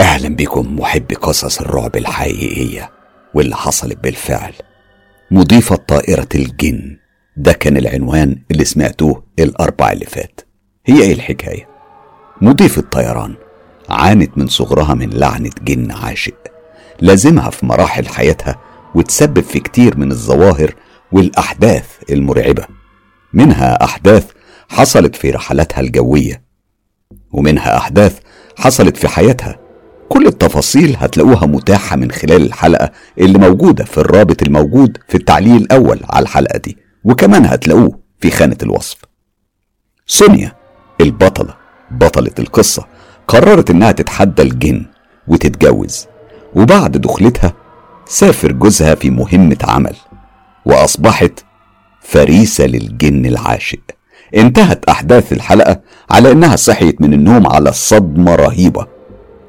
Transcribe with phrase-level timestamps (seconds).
[0.00, 2.90] أهلا بكم محبي قصص الرعب الحقيقية
[3.34, 4.52] واللي حصلت بالفعل.
[5.30, 6.96] مضيفة طائرة الجن
[7.36, 10.40] ده كان العنوان اللي سمعتوه الأربع اللي فات.
[10.86, 11.68] هي إيه الحكاية؟
[12.40, 13.34] مضيفة طيران
[13.90, 16.34] عانت من صغرها من لعنة جن عاشق
[17.00, 18.60] لازمها في مراحل حياتها
[18.94, 20.74] وتسبب في كتير من الظواهر
[21.12, 22.66] والأحداث المرعبة.
[23.32, 24.30] منها أحداث
[24.68, 26.42] حصلت في رحلاتها الجوية
[27.32, 28.18] ومنها أحداث
[28.58, 29.58] حصلت في حياتها
[30.12, 36.00] كل التفاصيل هتلاقوها متاحة من خلال الحلقة اللي موجودة في الرابط الموجود في التعليق الأول
[36.10, 38.98] على الحلقة دي وكمان هتلاقوه في خانة الوصف.
[40.06, 40.52] سونيا
[41.00, 41.54] البطلة
[41.90, 42.86] بطلة القصة
[43.28, 44.86] قررت إنها تتحدى الجن
[45.28, 46.06] وتتجوز
[46.54, 47.52] وبعد دخلتها
[48.06, 49.96] سافر جوزها في مهمة عمل
[50.64, 51.44] وأصبحت
[52.00, 53.80] فريسة للجن العاشق.
[54.36, 58.91] انتهت أحداث الحلقة على إنها صحيت من النوم على صدمة رهيبة.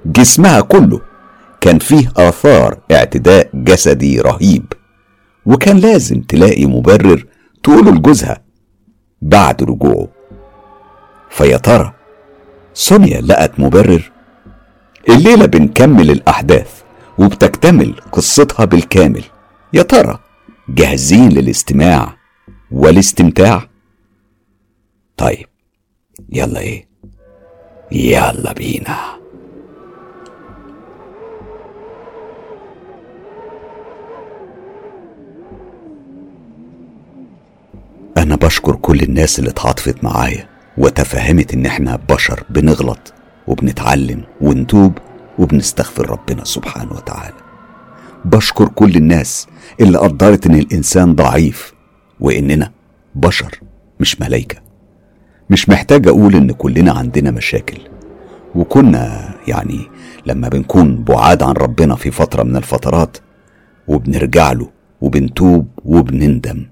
[0.05, 1.01] جسمها كله
[1.61, 4.73] كان فيه آثار اعتداء جسدي رهيب
[5.45, 7.25] وكان لازم تلاقي مبرر
[7.63, 8.43] تقوله لجوزها
[9.21, 10.07] بعد رجوعه.
[11.29, 11.93] فيا ترى
[12.73, 14.11] سونيا لقت مبرر؟
[15.09, 16.81] الليلة بنكمل الأحداث
[17.17, 19.23] وبتكتمل قصتها بالكامل.
[19.73, 20.19] يا ترى
[20.69, 22.17] جاهزين للاستماع
[22.71, 23.69] والاستمتاع؟
[25.17, 25.47] طيب
[26.29, 26.87] يلا إيه؟
[27.91, 29.22] يلا بينا.
[38.17, 40.47] أنا بشكر كل الناس اللي اتعاطفت معايا
[40.77, 43.13] وتفهمت إن إحنا بشر بنغلط
[43.47, 44.97] وبنتعلم ونتوب
[45.39, 47.35] وبنستغفر ربنا سبحانه وتعالى.
[48.25, 49.47] بشكر كل الناس
[49.81, 51.73] اللي قدرت إن الإنسان ضعيف
[52.19, 52.71] وإننا
[53.15, 53.59] بشر
[53.99, 54.57] مش ملايكه
[55.49, 57.77] مش محتاج أقول إن كلنا عندنا مشاكل.
[58.55, 59.79] وكنا يعني
[60.25, 63.17] لما بنكون بعاد عن ربنا في فترة من الفترات
[63.87, 64.69] وبنرجع له
[65.01, 66.65] وبنتوب وبنندم.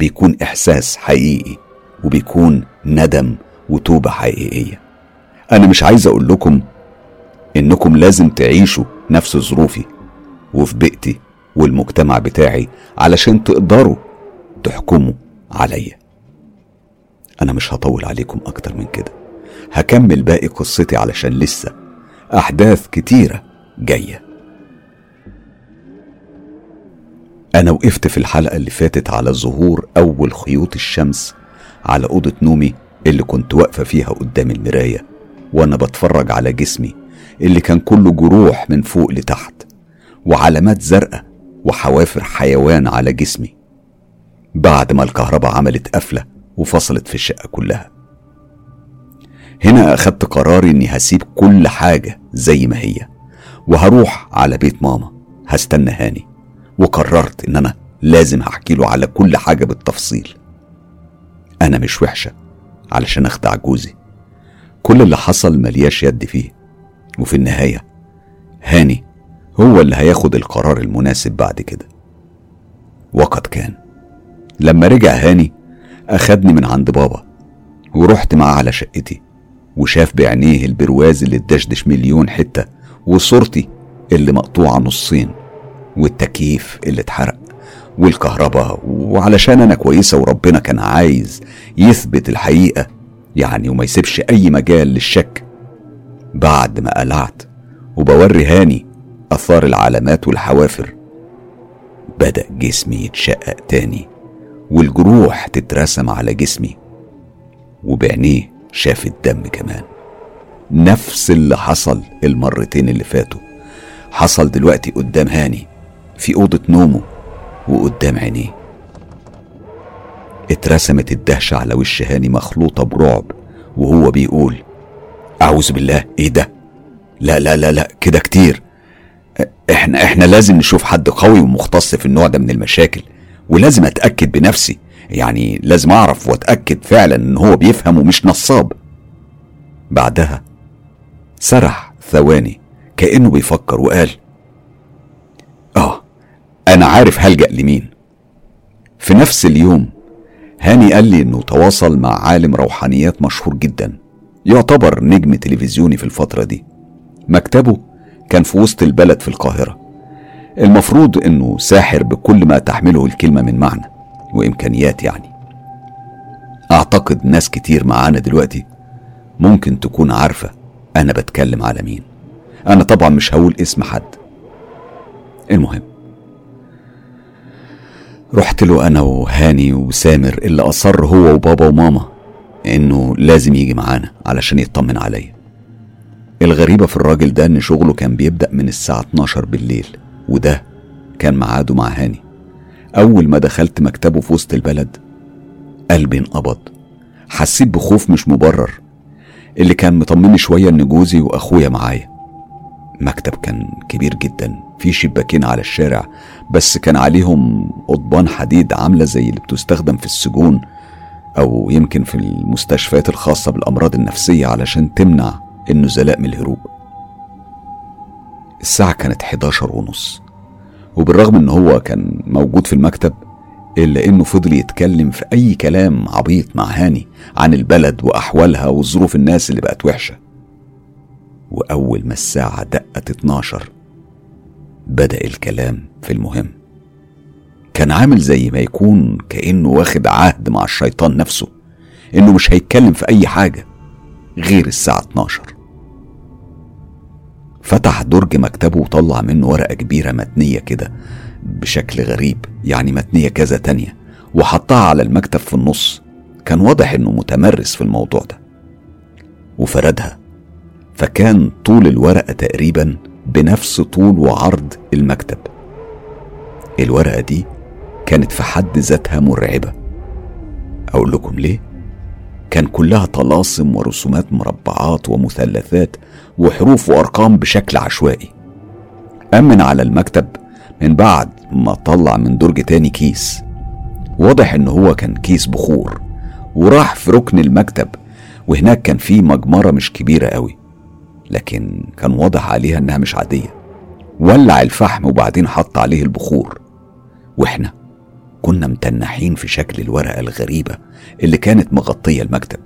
[0.00, 1.56] بيكون إحساس حقيقي
[2.04, 3.36] وبيكون ندم
[3.68, 4.80] وتوبة حقيقية.
[5.52, 6.60] أنا مش عايز أقول لكم
[7.56, 9.84] إنكم لازم تعيشوا نفس ظروفي
[10.54, 11.20] وفي بيئتي
[11.56, 12.68] والمجتمع بتاعي
[12.98, 13.96] علشان تقدروا
[14.64, 15.12] تحكموا
[15.52, 15.98] عليا.
[17.42, 19.12] أنا مش هطول عليكم أكتر من كده.
[19.72, 21.72] هكمل باقي قصتي علشان لسه
[22.34, 23.42] أحداث كتيرة
[23.78, 24.29] جاية.
[27.54, 31.34] أنا وقفت في الحلقة اللي فاتت على ظهور أول خيوط الشمس
[31.84, 32.74] على أوضة نومي
[33.06, 35.04] اللي كنت واقفة فيها قدام المراية
[35.52, 36.94] وأنا بتفرج على جسمي
[37.40, 39.54] اللي كان كله جروح من فوق لتحت
[40.26, 41.24] وعلامات زرقاء
[41.64, 43.56] وحوافر حيوان على جسمي.
[44.54, 46.24] بعد ما الكهرباء عملت قفلة
[46.56, 47.90] وفصلت في الشقة كلها.
[49.64, 53.08] هنا أخدت قراري إني هسيب كل حاجة زي ما هي
[53.66, 55.12] وهروح على بيت ماما
[55.48, 56.26] هستنى هاني.
[56.80, 60.34] وقررت إن أنا لازم هحكي له على كل حاجة بالتفصيل.
[61.62, 62.30] أنا مش وحشة
[62.92, 63.94] علشان أخدع جوزي.
[64.82, 66.54] كل اللي حصل ملياش يد فيه.
[67.18, 67.84] وفي النهاية
[68.62, 69.04] هاني
[69.60, 71.88] هو اللي هياخد القرار المناسب بعد كده.
[73.12, 73.74] وقد كان
[74.60, 75.52] لما رجع هاني
[76.08, 77.24] أخدني من عند بابا
[77.94, 79.22] ورحت معاه على شقتي
[79.76, 82.64] وشاف بعينيه البرواز اللي اتدشدش مليون حتة
[83.06, 83.68] وصورتي
[84.12, 85.39] اللي مقطوعة نصين.
[85.96, 87.38] والتكييف اللي اتحرق
[87.98, 91.40] والكهرباء وعلشان أنا كويسة وربنا كان عايز
[91.78, 92.86] يثبت الحقيقة
[93.36, 95.44] يعني وما يسيبش أي مجال للشك.
[96.34, 97.42] بعد ما قلعت
[97.96, 98.86] وبوري هاني
[99.32, 100.94] أثار العلامات والحوافر
[102.20, 104.08] بدأ جسمي يتشقق تاني
[104.70, 106.76] والجروح تترسم على جسمي
[107.84, 109.82] وبعينيه شاف الدم كمان.
[110.70, 113.40] نفس اللي حصل المرتين اللي فاتوا
[114.10, 115.66] حصل دلوقتي قدام هاني.
[116.20, 117.00] في أوضة نومه
[117.68, 118.54] وقدام عينيه.
[120.50, 123.24] اترسمت الدهشة على وش هاني مخلوطة برعب
[123.76, 124.56] وهو بيقول
[125.42, 126.50] أعوذ بالله إيه ده؟
[127.20, 128.62] لا لا لا لا كده كتير.
[129.70, 133.02] إحنا إحنا لازم نشوف حد قوي ومختص في النوع ده من المشاكل
[133.48, 134.78] ولازم أتأكد بنفسي.
[135.10, 138.72] يعني لازم أعرف وأتأكد فعلا إن هو بيفهم ومش نصاب.
[139.90, 140.42] بعدها
[141.40, 142.60] سرح ثواني
[142.96, 144.10] كأنه بيفكر وقال
[146.70, 147.90] أنا عارف هلجأ لمين.
[148.98, 149.88] في نفس اليوم
[150.60, 153.98] هاني قال لي إنه تواصل مع عالم روحانيات مشهور جدا.
[154.46, 156.64] يعتبر نجم تلفزيوني في الفترة دي.
[157.28, 157.76] مكتبه
[158.30, 159.80] كان في وسط البلد في القاهرة.
[160.58, 163.90] المفروض إنه ساحر بكل ما تحمله الكلمة من معنى
[164.34, 165.30] وإمكانيات يعني.
[166.72, 168.66] أعتقد ناس كتير معانا دلوقتي
[169.40, 170.50] ممكن تكون عارفة
[170.96, 172.02] أنا بتكلم على مين.
[172.66, 174.02] أنا طبعا مش هقول اسم حد.
[175.50, 175.89] المهم
[178.34, 182.08] رحت له أنا وهاني وسامر اللي أصر هو وبابا وماما
[182.66, 185.34] إنه لازم يجي معانا علشان يطمن عليا.
[186.42, 189.86] الغريبة في الراجل ده إن شغله كان بيبدأ من الساعة 12 بالليل
[190.28, 190.62] وده
[191.18, 192.22] كان ميعاده مع هاني.
[192.96, 194.96] أول ما دخلت مكتبه في وسط البلد
[195.90, 196.58] قلبي انقبض.
[197.28, 198.70] حسيت بخوف مش مبرر.
[199.58, 202.09] اللي كان مطمني شوية إن جوزي وأخويا معايا.
[203.00, 206.06] مكتب كان كبير جدا في شباكين على الشارع
[206.50, 210.60] بس كان عليهم قضبان حديد عاملة زي اللي بتستخدم في السجون
[211.38, 216.58] أو يمكن في المستشفيات الخاصة بالأمراض النفسية علشان تمنع النزلاء من الهروب.
[218.60, 220.22] الساعة كانت 11 ونص
[220.96, 223.12] وبالرغم إن هو كان موجود في المكتب
[223.78, 229.50] إلا إنه فضل يتكلم في أي كلام عبيط مع هاني عن البلد وأحوالها وظروف الناس
[229.50, 230.29] اللي بقت وحشة.
[231.50, 233.70] وأول ما الساعة دقت 12
[234.86, 236.48] بدأ الكلام في المهم.
[237.74, 241.48] كان عامل زي ما يكون كأنه واخد عهد مع الشيطان نفسه
[242.14, 243.66] إنه مش هيتكلم في أي حاجة
[244.38, 245.42] غير الساعة 12
[247.62, 250.92] فتح درج مكتبه وطلع منه ورقة كبيرة متنية كده
[251.42, 253.96] بشكل غريب يعني متنية كذا تانية
[254.34, 256.02] وحطها على المكتب في النص.
[256.44, 258.40] كان واضح إنه متمرس في الموضوع ده.
[259.58, 260.18] وفردها
[260.94, 262.96] فكان طول الورقة تقريبا
[263.26, 265.38] بنفس طول وعرض المكتب.
[266.80, 267.44] الورقة دي
[268.06, 269.72] كانت في حد ذاتها مرعبة.
[270.88, 271.60] أقول لكم ليه؟
[272.50, 275.96] كان كلها طلاسم ورسومات مربعات ومثلثات
[276.38, 278.28] وحروف وأرقام بشكل عشوائي.
[279.34, 280.26] أمن على المكتب
[280.82, 283.42] من بعد ما طلع من درج تاني كيس.
[284.18, 286.00] واضح إن هو كان كيس بخور
[286.54, 287.88] وراح في ركن المكتب
[288.48, 290.59] وهناك كان في مجمرة مش كبيرة قوي.
[291.30, 293.54] لكن كان واضح عليها إنها مش عادية.
[294.20, 296.60] ولع الفحم وبعدين حط عليه البخور.
[297.36, 297.72] وإحنا
[298.42, 300.76] كنا متنحين في شكل الورقة الغريبة
[301.22, 302.60] اللي كانت مغطية المكتب.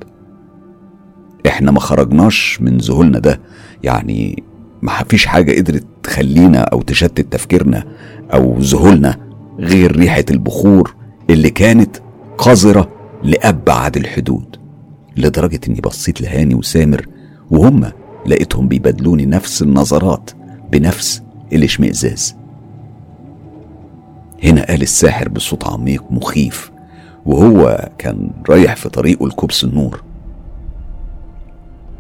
[1.47, 3.41] إحنا ما خرجناش من ذهولنا ده.
[3.83, 4.43] يعني
[4.83, 7.85] ما فيش حاجة قدرت تخلينا أو تشتت تفكيرنا
[8.33, 9.17] أو ذهولنا
[9.59, 10.95] غير ريحة البخور
[11.31, 11.97] اللي كانت
[12.39, 12.89] قذرة
[13.23, 14.57] لأبعد الحدود.
[15.17, 17.07] لدرجة إني بصيت لهاني وسامر
[17.51, 17.91] وهم
[18.27, 20.31] لقيتهم بيبادلوني نفس النظرات
[20.73, 21.23] بنفس
[21.53, 22.37] الاشمئزاز.
[24.45, 26.71] هنا قال الساحر بصوت عميق مخيف
[27.27, 30.03] وهو كان رايح في طريقه لكبس النور.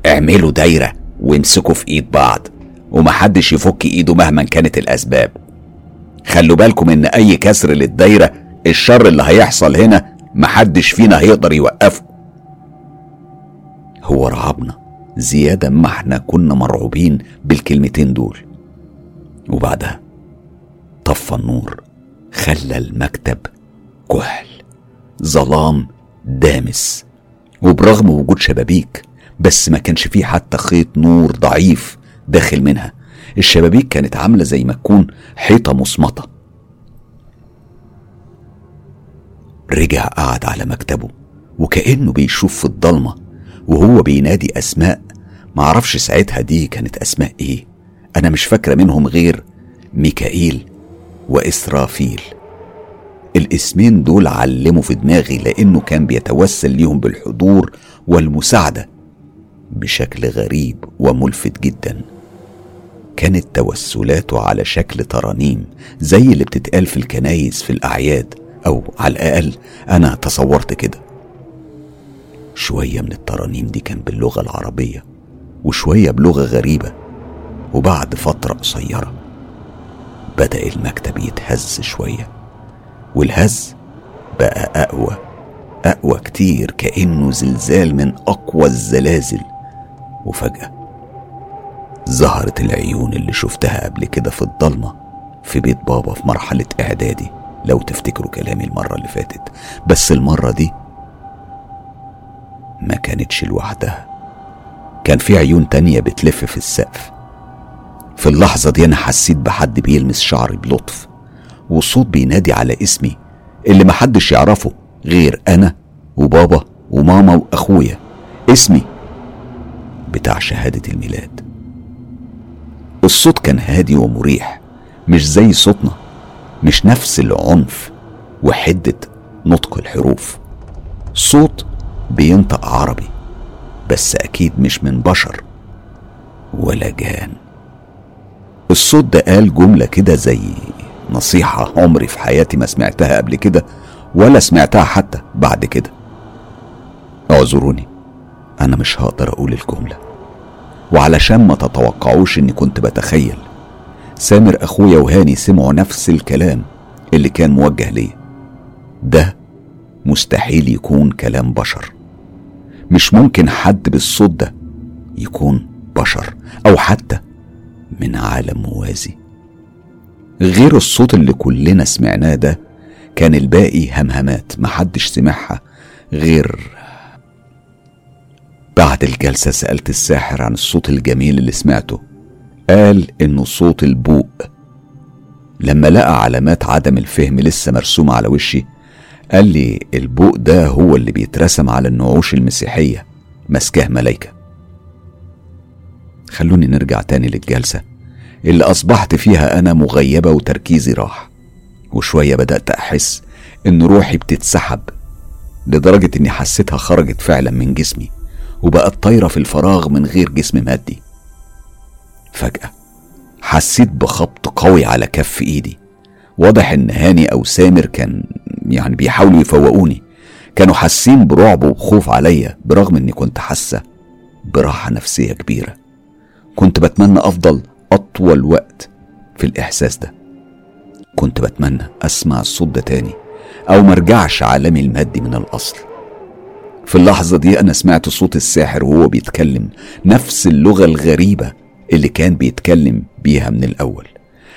[0.06, 2.40] اعملوا دايرة وامسكوا في ايد بعض
[2.92, 5.30] ومحدش يفك ايده مهما كانت الاسباب.
[6.26, 8.32] خلوا بالكم ان اي كسر للدايرة
[8.66, 12.02] الشر اللي هيحصل هنا محدش فينا هيقدر يوقفه.
[14.04, 14.83] هو رعبنا.
[15.16, 18.38] زيادة ما إحنا كنا مرعوبين بالكلمتين دول.
[19.48, 20.00] وبعدها
[21.04, 21.82] طفى النور
[22.32, 23.38] خلى المكتب
[24.12, 24.46] كحل
[25.22, 25.88] ظلام
[26.24, 27.04] دامس.
[27.62, 29.02] وبرغم وجود شبابيك
[29.40, 32.92] بس ما كانش فيه حتى خيط نور ضعيف داخل منها.
[33.38, 35.06] الشبابيك كانت عاملة زي ما تكون
[35.36, 36.22] حيطة مصمتة
[39.72, 41.08] رجع قعد على مكتبه
[41.58, 43.14] وكأنه بيشوف في الضلمة
[43.68, 45.00] وهو بينادي أسماء
[45.56, 47.64] معرفش ساعتها دي كانت أسماء إيه.
[48.16, 49.42] أنا مش فاكرة منهم غير
[49.94, 50.66] ميكائيل
[51.28, 52.20] وإسرافيل.
[53.36, 57.72] الاسمين دول علموا في دماغي لأنه كان بيتوسل ليهم بالحضور
[58.08, 58.88] والمساعدة
[59.70, 62.00] بشكل غريب وملفت جدا.
[63.16, 65.64] كانت توسلاته على شكل ترانيم
[66.00, 68.34] زي اللي بتتقال في الكنايس في الأعياد
[68.66, 69.54] أو على الأقل
[69.88, 70.98] أنا تصورت كده.
[72.54, 75.04] شوية من الترانيم دي كان باللغة العربية.
[75.64, 76.92] وشوية بلغة غريبة
[77.74, 79.12] وبعد فترة قصيرة
[80.38, 82.28] بدأ المكتب يتهز شوية
[83.14, 83.76] والهز
[84.40, 85.16] بقى أقوى
[85.84, 89.40] أقوى كتير كأنه زلزال من أقوى الزلازل.
[90.24, 90.70] وفجأة
[92.10, 94.94] ظهرت العيون اللي شفتها قبل كده في الضلمة
[95.42, 97.30] في بيت بابا في مرحلة إعدادي
[97.64, 99.42] لو تفتكروا كلامي المرة اللي فاتت.
[99.86, 100.72] بس المرة دي
[102.80, 104.06] ما كانتش لوحدها.
[105.04, 107.10] كان في عيون تانية بتلف في السقف.
[108.16, 111.08] في اللحظة دي أنا حسيت بحد بيلمس شعري بلطف
[111.70, 113.16] وصوت بينادي على اسمي
[113.66, 114.72] اللي محدش يعرفه
[115.04, 115.74] غير أنا
[116.16, 117.98] وبابا وماما وأخويا.
[118.48, 118.82] اسمي
[120.12, 121.40] بتاع شهادة الميلاد.
[123.04, 124.60] الصوت كان هادي ومريح
[125.08, 125.90] مش زي صوتنا
[126.62, 127.90] مش نفس العنف
[128.42, 128.94] وحدة
[129.46, 130.38] نطق الحروف.
[131.14, 131.66] صوت
[132.10, 133.08] بينطق عربي.
[133.90, 135.42] بس أكيد مش من بشر
[136.54, 137.30] ولا جان.
[138.70, 140.40] الصوت ده قال جملة كده زي
[141.10, 143.64] نصيحة عمري في حياتي ما سمعتها قبل كده
[144.14, 145.90] ولا سمعتها حتى بعد كده.
[147.30, 147.88] اعذروني
[148.60, 149.96] أنا مش هقدر أقول الجملة.
[150.92, 153.36] وعلشان ما تتوقعوش إني كنت بتخيل
[154.16, 156.62] سامر أخويا وهاني سمعوا نفس الكلام
[157.14, 158.16] اللي كان موجه ليا.
[159.02, 159.36] ده
[160.06, 161.92] مستحيل يكون كلام بشر.
[162.94, 164.54] مش ممكن حد بالصوت ده
[165.18, 166.34] يكون بشر
[166.66, 167.18] أو حتى
[168.00, 169.14] من عالم موازي.
[170.40, 172.60] غير الصوت اللي كلنا سمعناه ده
[173.16, 175.60] كان الباقي همهمات محدش سمعها
[176.12, 176.60] غير
[178.76, 182.00] بعد الجلسة سألت الساحر عن الصوت الجميل اللي سمعته.
[182.70, 184.28] قال إنه صوت البوق.
[185.60, 188.64] لما لقى علامات عدم الفهم لسه مرسومة على وشي
[189.34, 193.06] قال لي البوق ده هو اللي بيترسم على النعوش المسيحية
[193.48, 194.28] مسكاه ملايكة.
[196.30, 197.80] خلوني نرجع تاني للجلسة
[198.44, 201.30] اللي أصبحت فيها أنا مغيبة وتركيزي راح
[201.92, 203.22] وشوية بدأت أحس
[203.66, 204.80] إن روحي بتتسحب
[205.66, 208.10] لدرجة إني حسيتها خرجت فعلا من جسمي
[208.62, 211.02] وبقت طايرة في الفراغ من غير جسم مادي.
[212.32, 212.70] فجأة
[213.42, 215.78] حسيت بخبط قوي على كف إيدي
[216.38, 218.24] واضح إن هاني أو سامر كان
[218.66, 220.02] يعني بيحاولوا يفوقوني.
[220.56, 223.82] كانوا حاسين برعب وخوف عليا برغم إني كنت حاسة
[224.54, 225.74] براحة نفسية كبيرة.
[226.56, 228.88] كنت بتمنى أفضل أطول وقت
[229.36, 230.14] في الإحساس ده.
[231.16, 233.12] كنت بتمنى أسمع الصوت ده تاني
[233.70, 235.76] أو مرجعش عالمي المادي من الأصل.
[236.86, 239.68] في اللحظة دي أنا سمعت صوت الساحر وهو بيتكلم
[240.04, 241.52] نفس اللغة الغريبة
[241.92, 244.06] اللي كان بيتكلم بيها من الأول.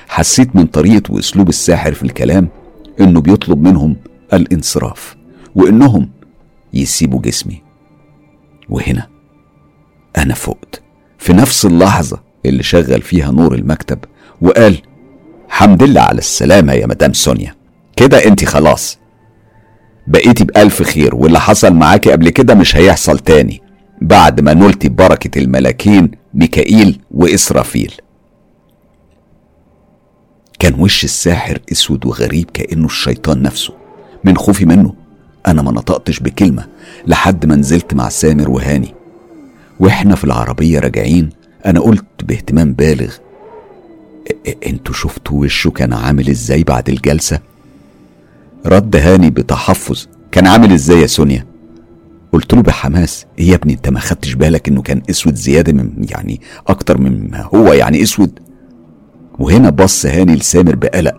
[0.07, 2.47] حسيت من طريقة وأسلوب الساحر في الكلام
[2.99, 3.95] إنه بيطلب منهم
[4.33, 5.15] الانصراف
[5.55, 6.09] وإنهم
[6.73, 7.61] يسيبوا جسمي.
[8.69, 9.07] وهنا
[10.17, 10.81] أنا فقت.
[11.17, 13.99] في نفس اللحظة اللي شغل فيها نور المكتب
[14.41, 14.81] وقال
[15.49, 17.55] حمد لله على السلامة يا مدام سونيا.
[17.95, 18.99] كده انت خلاص.
[20.07, 23.61] بقيتي بألف خير واللي حصل معاكي قبل كده مش هيحصل تاني.
[24.01, 27.93] بعد ما نلتي بركة الملاكين ميكائيل وإسرافيل.
[30.59, 33.73] كان وش الساحر أسود وغريب كأنه الشيطان نفسه.
[34.23, 34.93] من خوفي منه
[35.47, 36.65] أنا ما نطقتش بكلمة
[37.07, 38.93] لحد ما نزلت مع سامر وهاني.
[39.79, 41.29] وإحنا في العربية راجعين
[41.65, 43.13] أنا قلت باهتمام بالغ
[44.65, 47.39] أنتوا شفتوا وشه كان عامل إزاي بعد الجلسة؟
[48.65, 51.45] رد هاني بتحفظ كان عامل إزاي يا سونيا؟
[52.33, 56.05] قلت له بحماس إيه يا ابني أنت ما خدتش بالك إنه كان أسود زيادة من
[56.09, 58.39] يعني أكتر مما هو يعني أسود؟
[59.39, 61.17] وهنا بص هاني لسامر بقلق.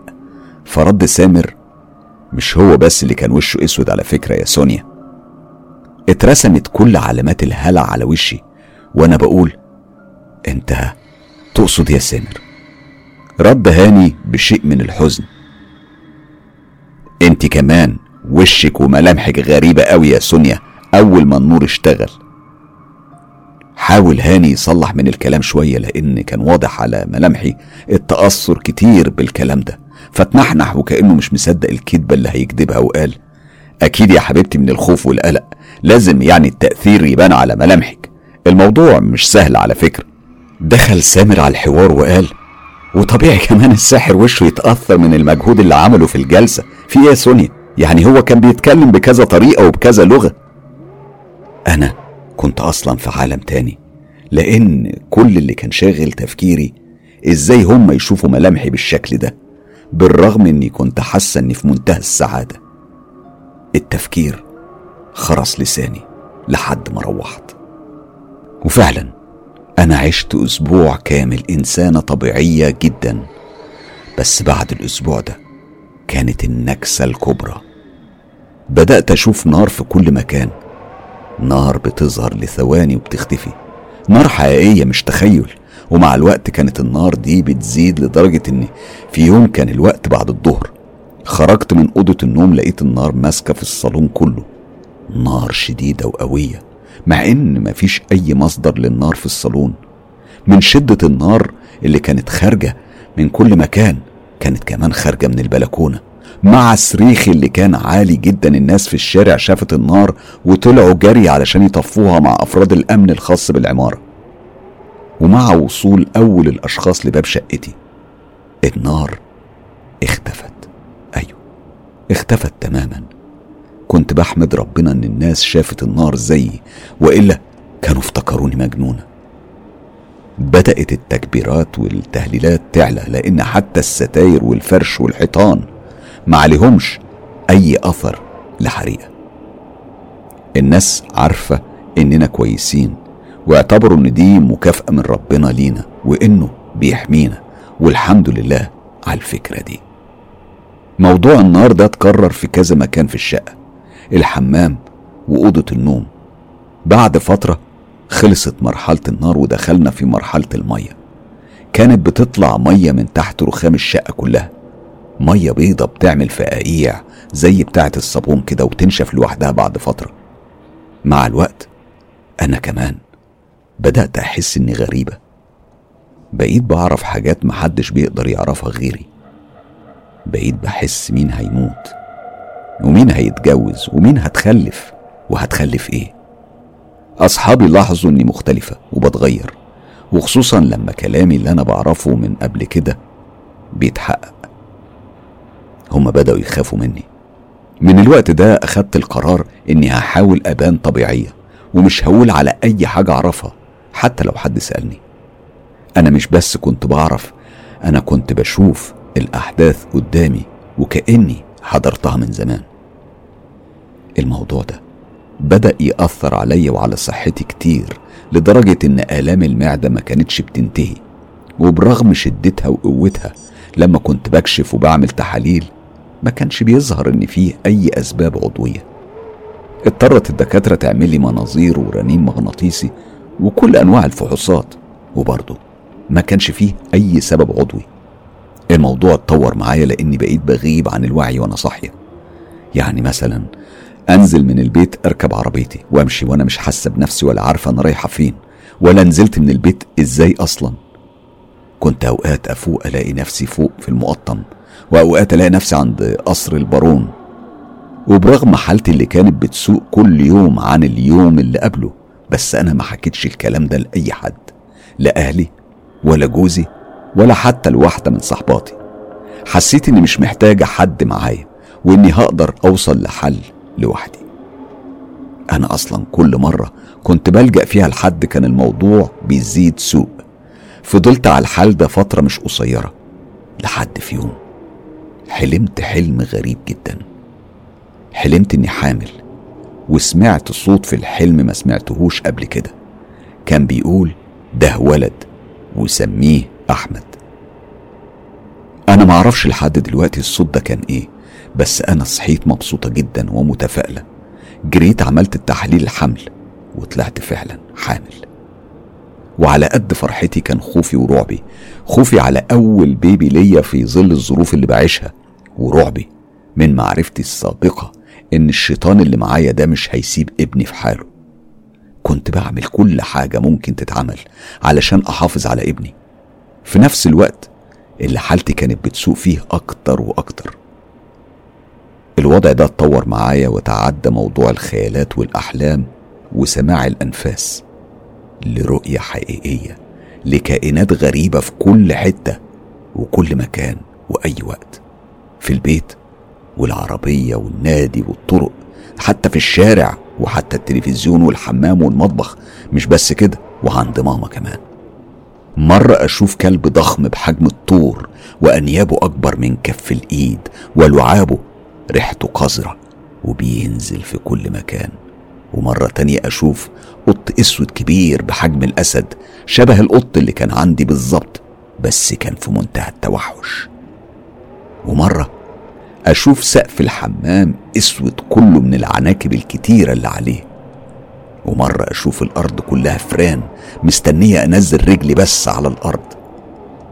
[0.65, 1.55] فرد سامر
[2.33, 4.85] مش هو بس اللي كان وشه أسود على فكرة يا سونيا.
[6.09, 8.43] اترسمت كل علامات الهلع على وشي
[8.95, 9.53] وأنا بقول
[10.47, 10.93] أنت
[11.55, 12.41] تقصد يا سامر؟
[13.39, 15.23] رد هاني بشيء من الحزن.
[17.21, 17.97] أنت كمان
[18.29, 20.59] وشك وملامحك غريبة قوي يا سونيا
[20.93, 22.09] أول ما النور اشتغل.
[23.79, 27.55] حاول هاني يصلح من الكلام شوية لأن كان واضح على ملامحي
[27.91, 29.79] التأثر كتير بالكلام ده.
[30.11, 33.15] فتنحنح وكأنه مش مصدق الكذبة اللي هيكذبها وقال
[33.81, 35.43] أكيد يا حبيبتي من الخوف والقلق
[35.83, 38.09] لازم يعني التأثير يبان على ملامحك.
[38.47, 40.05] الموضوع مش سهل على فكرة.
[40.61, 42.27] دخل سامر على الحوار وقال
[42.95, 46.63] وطبيعي كمان الساحر وشه يتأثر من المجهود اللي عمله في الجلسة.
[46.87, 50.31] في إيه يا سونيا؟ يعني هو كان بيتكلم بكذا طريقة وبكذا لغة.
[51.67, 52.08] أنا
[52.39, 53.77] كنت أصلا في عالم تاني
[54.31, 56.73] لأن كل اللي كان شاغل تفكيري
[57.27, 59.35] إزاي هم يشوفوا ملامحي بالشكل ده
[59.93, 62.55] بالرغم إني كنت حاسة إني في منتهى السعادة.
[63.75, 64.43] التفكير
[65.13, 66.01] خرس لساني
[66.47, 67.43] لحد ما روحت.
[68.65, 69.13] وفعلا
[69.79, 73.25] أنا عشت أسبوع كامل إنسانة طبيعية جدا
[74.19, 75.37] بس بعد الأسبوع ده
[76.07, 77.61] كانت النكسة الكبرى.
[78.69, 80.49] بدأت أشوف نار في كل مكان
[81.41, 83.49] نار بتظهر لثواني وبتختفي.
[84.09, 85.51] نار حقيقية مش تخيل.
[85.91, 88.67] ومع الوقت كانت النار دي بتزيد لدرجة إن
[89.11, 90.71] في يوم كان الوقت بعد الظهر.
[91.23, 94.43] خرجت من أوضة النوم لقيت النار ماسكة في الصالون كله.
[95.15, 96.61] نار شديدة وقوية
[97.07, 99.73] مع إن مفيش أي مصدر للنار في الصالون.
[100.47, 101.51] من شدة النار
[101.85, 102.77] اللي كانت خارجة
[103.17, 103.97] من كل مكان
[104.39, 106.08] كانت كمان خارجة من البلكونة.
[106.43, 108.49] مع الصريخ اللي كان عالي جدا.
[108.49, 110.15] الناس في الشارع شافت النار
[110.45, 113.99] وطلعوا جري علشان يطفوها مع أفراد الأمن الخاص بالعمارة
[115.21, 117.73] ومع وصول أول الأشخاص لباب شقتي.
[118.75, 119.19] النار
[120.03, 120.53] اختفت.
[121.17, 121.39] أيوه
[122.11, 123.03] اختفت تماما.
[123.87, 126.61] كنت بحمد ربنا إن الناس شافت النار زيي
[127.01, 127.39] وإلا
[127.81, 129.03] كانوا افتكروني مجنونة.
[130.37, 135.61] بدأت التكبيرات والتهليلات تعلى لأن حتى الستاير والفرش والحيطان
[136.29, 136.99] ما عليهمش
[137.49, 138.21] أي أثر
[138.59, 139.07] لحريقة.
[140.57, 141.59] الناس عارفة
[141.97, 142.95] إننا كويسين
[143.47, 147.41] واعتبروا إن دي مكافأة من ربنا لينا وإنه بيحمينا
[147.79, 148.69] والحمد لله
[149.07, 149.79] على الفكرة دي.
[150.99, 153.53] موضوع النار ده اتكرر في كذا مكان في الشقة
[154.13, 154.77] الحمام
[155.27, 156.05] وأوضة النوم.
[156.85, 157.59] بعد فترة
[158.09, 160.97] خلصت مرحلة النار ودخلنا في مرحلة المية.
[161.73, 164.49] كانت بتطلع مية من تحت رخام الشقة كلها.
[165.19, 167.01] مية بيضة بتعمل فقاقيع
[167.33, 170.11] زي بتاعة الصابون كده وتنشف لوحدها بعد فترة.
[171.05, 171.67] مع الوقت
[172.41, 172.95] أنا كمان
[173.79, 175.17] بدأت أحس إني غريبة.
[176.33, 179.05] بقيت بعرف حاجات محدش بيقدر يعرفها غيري.
[180.25, 181.93] بقيت بحس مين هيموت
[182.83, 184.93] ومين هيتجوز ومين هتخلف
[185.29, 186.13] وهتخلف إيه.
[187.17, 189.53] أصحابي لاحظوا إني مختلفة وبتغير
[190.13, 192.97] وخصوصا لما كلامي اللي أنا بعرفه من قبل كده
[193.73, 194.38] بيتحقق.
[195.91, 197.03] هما بدأوا يخافوا مني.
[197.81, 201.33] من الوقت ده أخدت القرار إني هحاول أبان طبيعية
[201.73, 203.51] ومش هقول على أي حاجة أعرفها
[203.93, 204.99] حتى لو حد سألني.
[205.97, 207.33] أنا مش بس كنت بعرف
[207.83, 210.41] أنا كنت بشوف الأحداث قدامي
[210.77, 212.61] وكأني حضرتها من زمان.
[214.19, 214.81] الموضوع ده
[215.39, 217.99] بدأ يأثر عليا وعلى صحتي كتير
[218.31, 220.95] لدرجة إن آلام المعدة ما كانتش بتنتهي.
[221.59, 223.33] وبرغم شدتها وقوتها
[223.77, 225.65] لما كنت بكشف وبعمل تحاليل
[226.23, 228.83] ما كانش بيظهر إن فيه أي أسباب عضوية.
[229.85, 232.89] اضطرت الدكاترة تعمل لي مناظير ورنين مغناطيسي
[233.39, 234.75] وكل أنواع الفحوصات
[235.15, 235.57] وبرضه
[236.09, 237.85] ما كانش فيه أي سبب عضوي.
[238.71, 241.93] الموضوع اتطور معايا لأني بقيت بغيب عن الوعي وأنا صاحية.
[242.75, 243.41] يعني مثلا
[244.09, 248.33] أنزل من البيت أركب عربيتي وأمشي وأنا مش حاسة بنفسي ولا عارفة أنا رايحة فين
[248.81, 250.73] ولا نزلت من البيت إزاي أصلا.
[251.79, 254.41] كنت أوقات أفوق ألاقي نفسي فوق في المقطم
[254.91, 257.07] وأوقات ألاقي نفسي عند قصر البارون.
[258.07, 261.91] وبرغم حالتي اللي كانت بتسوق كل يوم عن اليوم اللي قبله
[262.29, 264.33] بس أنا ما حكيتش الكلام ده لأي حد
[264.99, 265.49] لا أهلي
[266.03, 266.65] ولا جوزي
[267.15, 268.73] ولا حتى لواحدة من صحباتي.
[269.47, 271.47] حسيت إني مش محتاجة حد معايا
[271.85, 273.37] وإني هقدر أوصل لحل
[273.77, 274.19] لوحدي.
[275.51, 276.71] أنا أصلا كل مرة
[277.03, 280.07] كنت بلجأ فيها لحد كان الموضوع بيزيد سوء.
[280.83, 282.93] فضلت على الحال ده فترة مش قصيرة
[283.63, 284.31] لحد في يوم.
[285.29, 286.97] حلمت حلم غريب جدا.
[288.13, 289.09] حلمت إني حامل
[289.89, 292.71] وسمعت صوت في الحلم ما سمعتهوش قبل كده.
[293.45, 294.11] كان بيقول
[294.53, 295.13] ده ولد
[295.75, 297.03] وسميه أحمد
[298.89, 301.07] أنا معرفش لحد دلوقتي الصوت ده كان إيه
[301.55, 304.03] بس أنا صحيت مبسوطة جدا ومتفائلة.
[304.65, 306.21] جريت عملت التحليل الحمل
[306.75, 308.13] وطلعت فعلا حامل.
[309.39, 311.43] وعلى قد فرحتي كان خوفي ورعبي
[311.85, 315.13] خوفي على أول بيبي ليا في ظل الظروف اللي بعيشها.
[315.59, 316.09] ورعبي
[316.55, 317.91] من معرفتي السابقة
[318.33, 321.05] إن الشيطان اللي معايا ده مش هيسيب ابني في حاله.
[322.03, 324.19] كنت بعمل كل حاجة ممكن تتعمل
[324.63, 325.93] علشان أحافظ على ابني.
[326.63, 327.49] في نفس الوقت
[328.01, 330.57] اللي حالتي كانت بتسوء فيه أكتر وأكتر.
[332.19, 335.85] الوضع ده اتطور معايا وتعدى موضوع الخيالات والأحلام
[336.35, 337.63] وسماع الأنفاس
[338.45, 339.77] لرؤية حقيقية
[340.25, 342.37] لكائنات غريبة في كل حتة
[342.95, 343.75] وكل مكان
[344.09, 344.81] وأي وقت.
[345.39, 345.93] في البيت
[346.57, 348.51] والعربية والنادي والطرق
[348.99, 352.37] حتى في الشارع وحتى التلفزيون والحمام والمطبخ
[352.73, 354.57] مش بس كده وعند ماما كمان.
[355.57, 358.09] مرة أشوف كلب ضخم بحجم الطور
[358.41, 360.39] وأنيابه أكبر من كف الإيد
[360.75, 361.37] ولعابه
[361.91, 362.77] ريحته قذرة
[363.23, 364.89] وبينزل في كل مكان.
[365.53, 366.69] ومرة تانية أشوف
[367.07, 369.05] قط أسود كبير بحجم الأسد
[369.45, 371.41] شبه القط اللي كان عندي بالظبط
[371.83, 373.69] بس كان في منتهى التوحش.
[374.87, 375.29] ومرة
[376.05, 380.43] أشوف سقف الحمام أسود كله من العناكب الكتيرة اللي عليه.
[381.45, 383.41] ومرة أشوف الأرض كلها فران
[383.83, 385.99] مستنية أنزل رجلي بس على الأرض.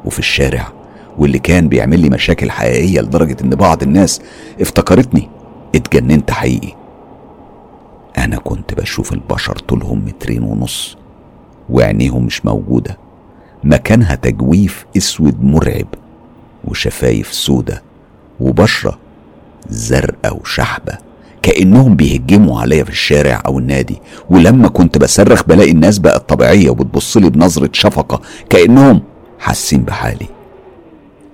[0.06, 0.68] وفي الشارع
[1.18, 4.22] واللي كان بيعمل لي مشاكل حقيقية لدرجة إن بعض الناس
[4.62, 5.30] افتكرتني
[5.76, 6.74] اتجننت حقيقي.
[8.18, 10.98] أنا كنت بشوف البشر طولهم مترين ونص
[11.70, 12.98] وعينيهم مش موجودة.
[13.64, 15.88] مكانها تجويف أسود مرعب.
[16.68, 17.84] وشفايف سودة
[18.40, 18.98] وبشرة
[19.70, 20.98] زرقاء وشحبة
[21.42, 23.98] كأنهم بيهجموا عليا في الشارع أو النادي.
[24.30, 29.02] ولما كنت بصرخ بلاقي الناس بقت طبيعية وبتبصلي بنظرة شفقة كأنهم
[29.40, 30.26] حاسين بحالي.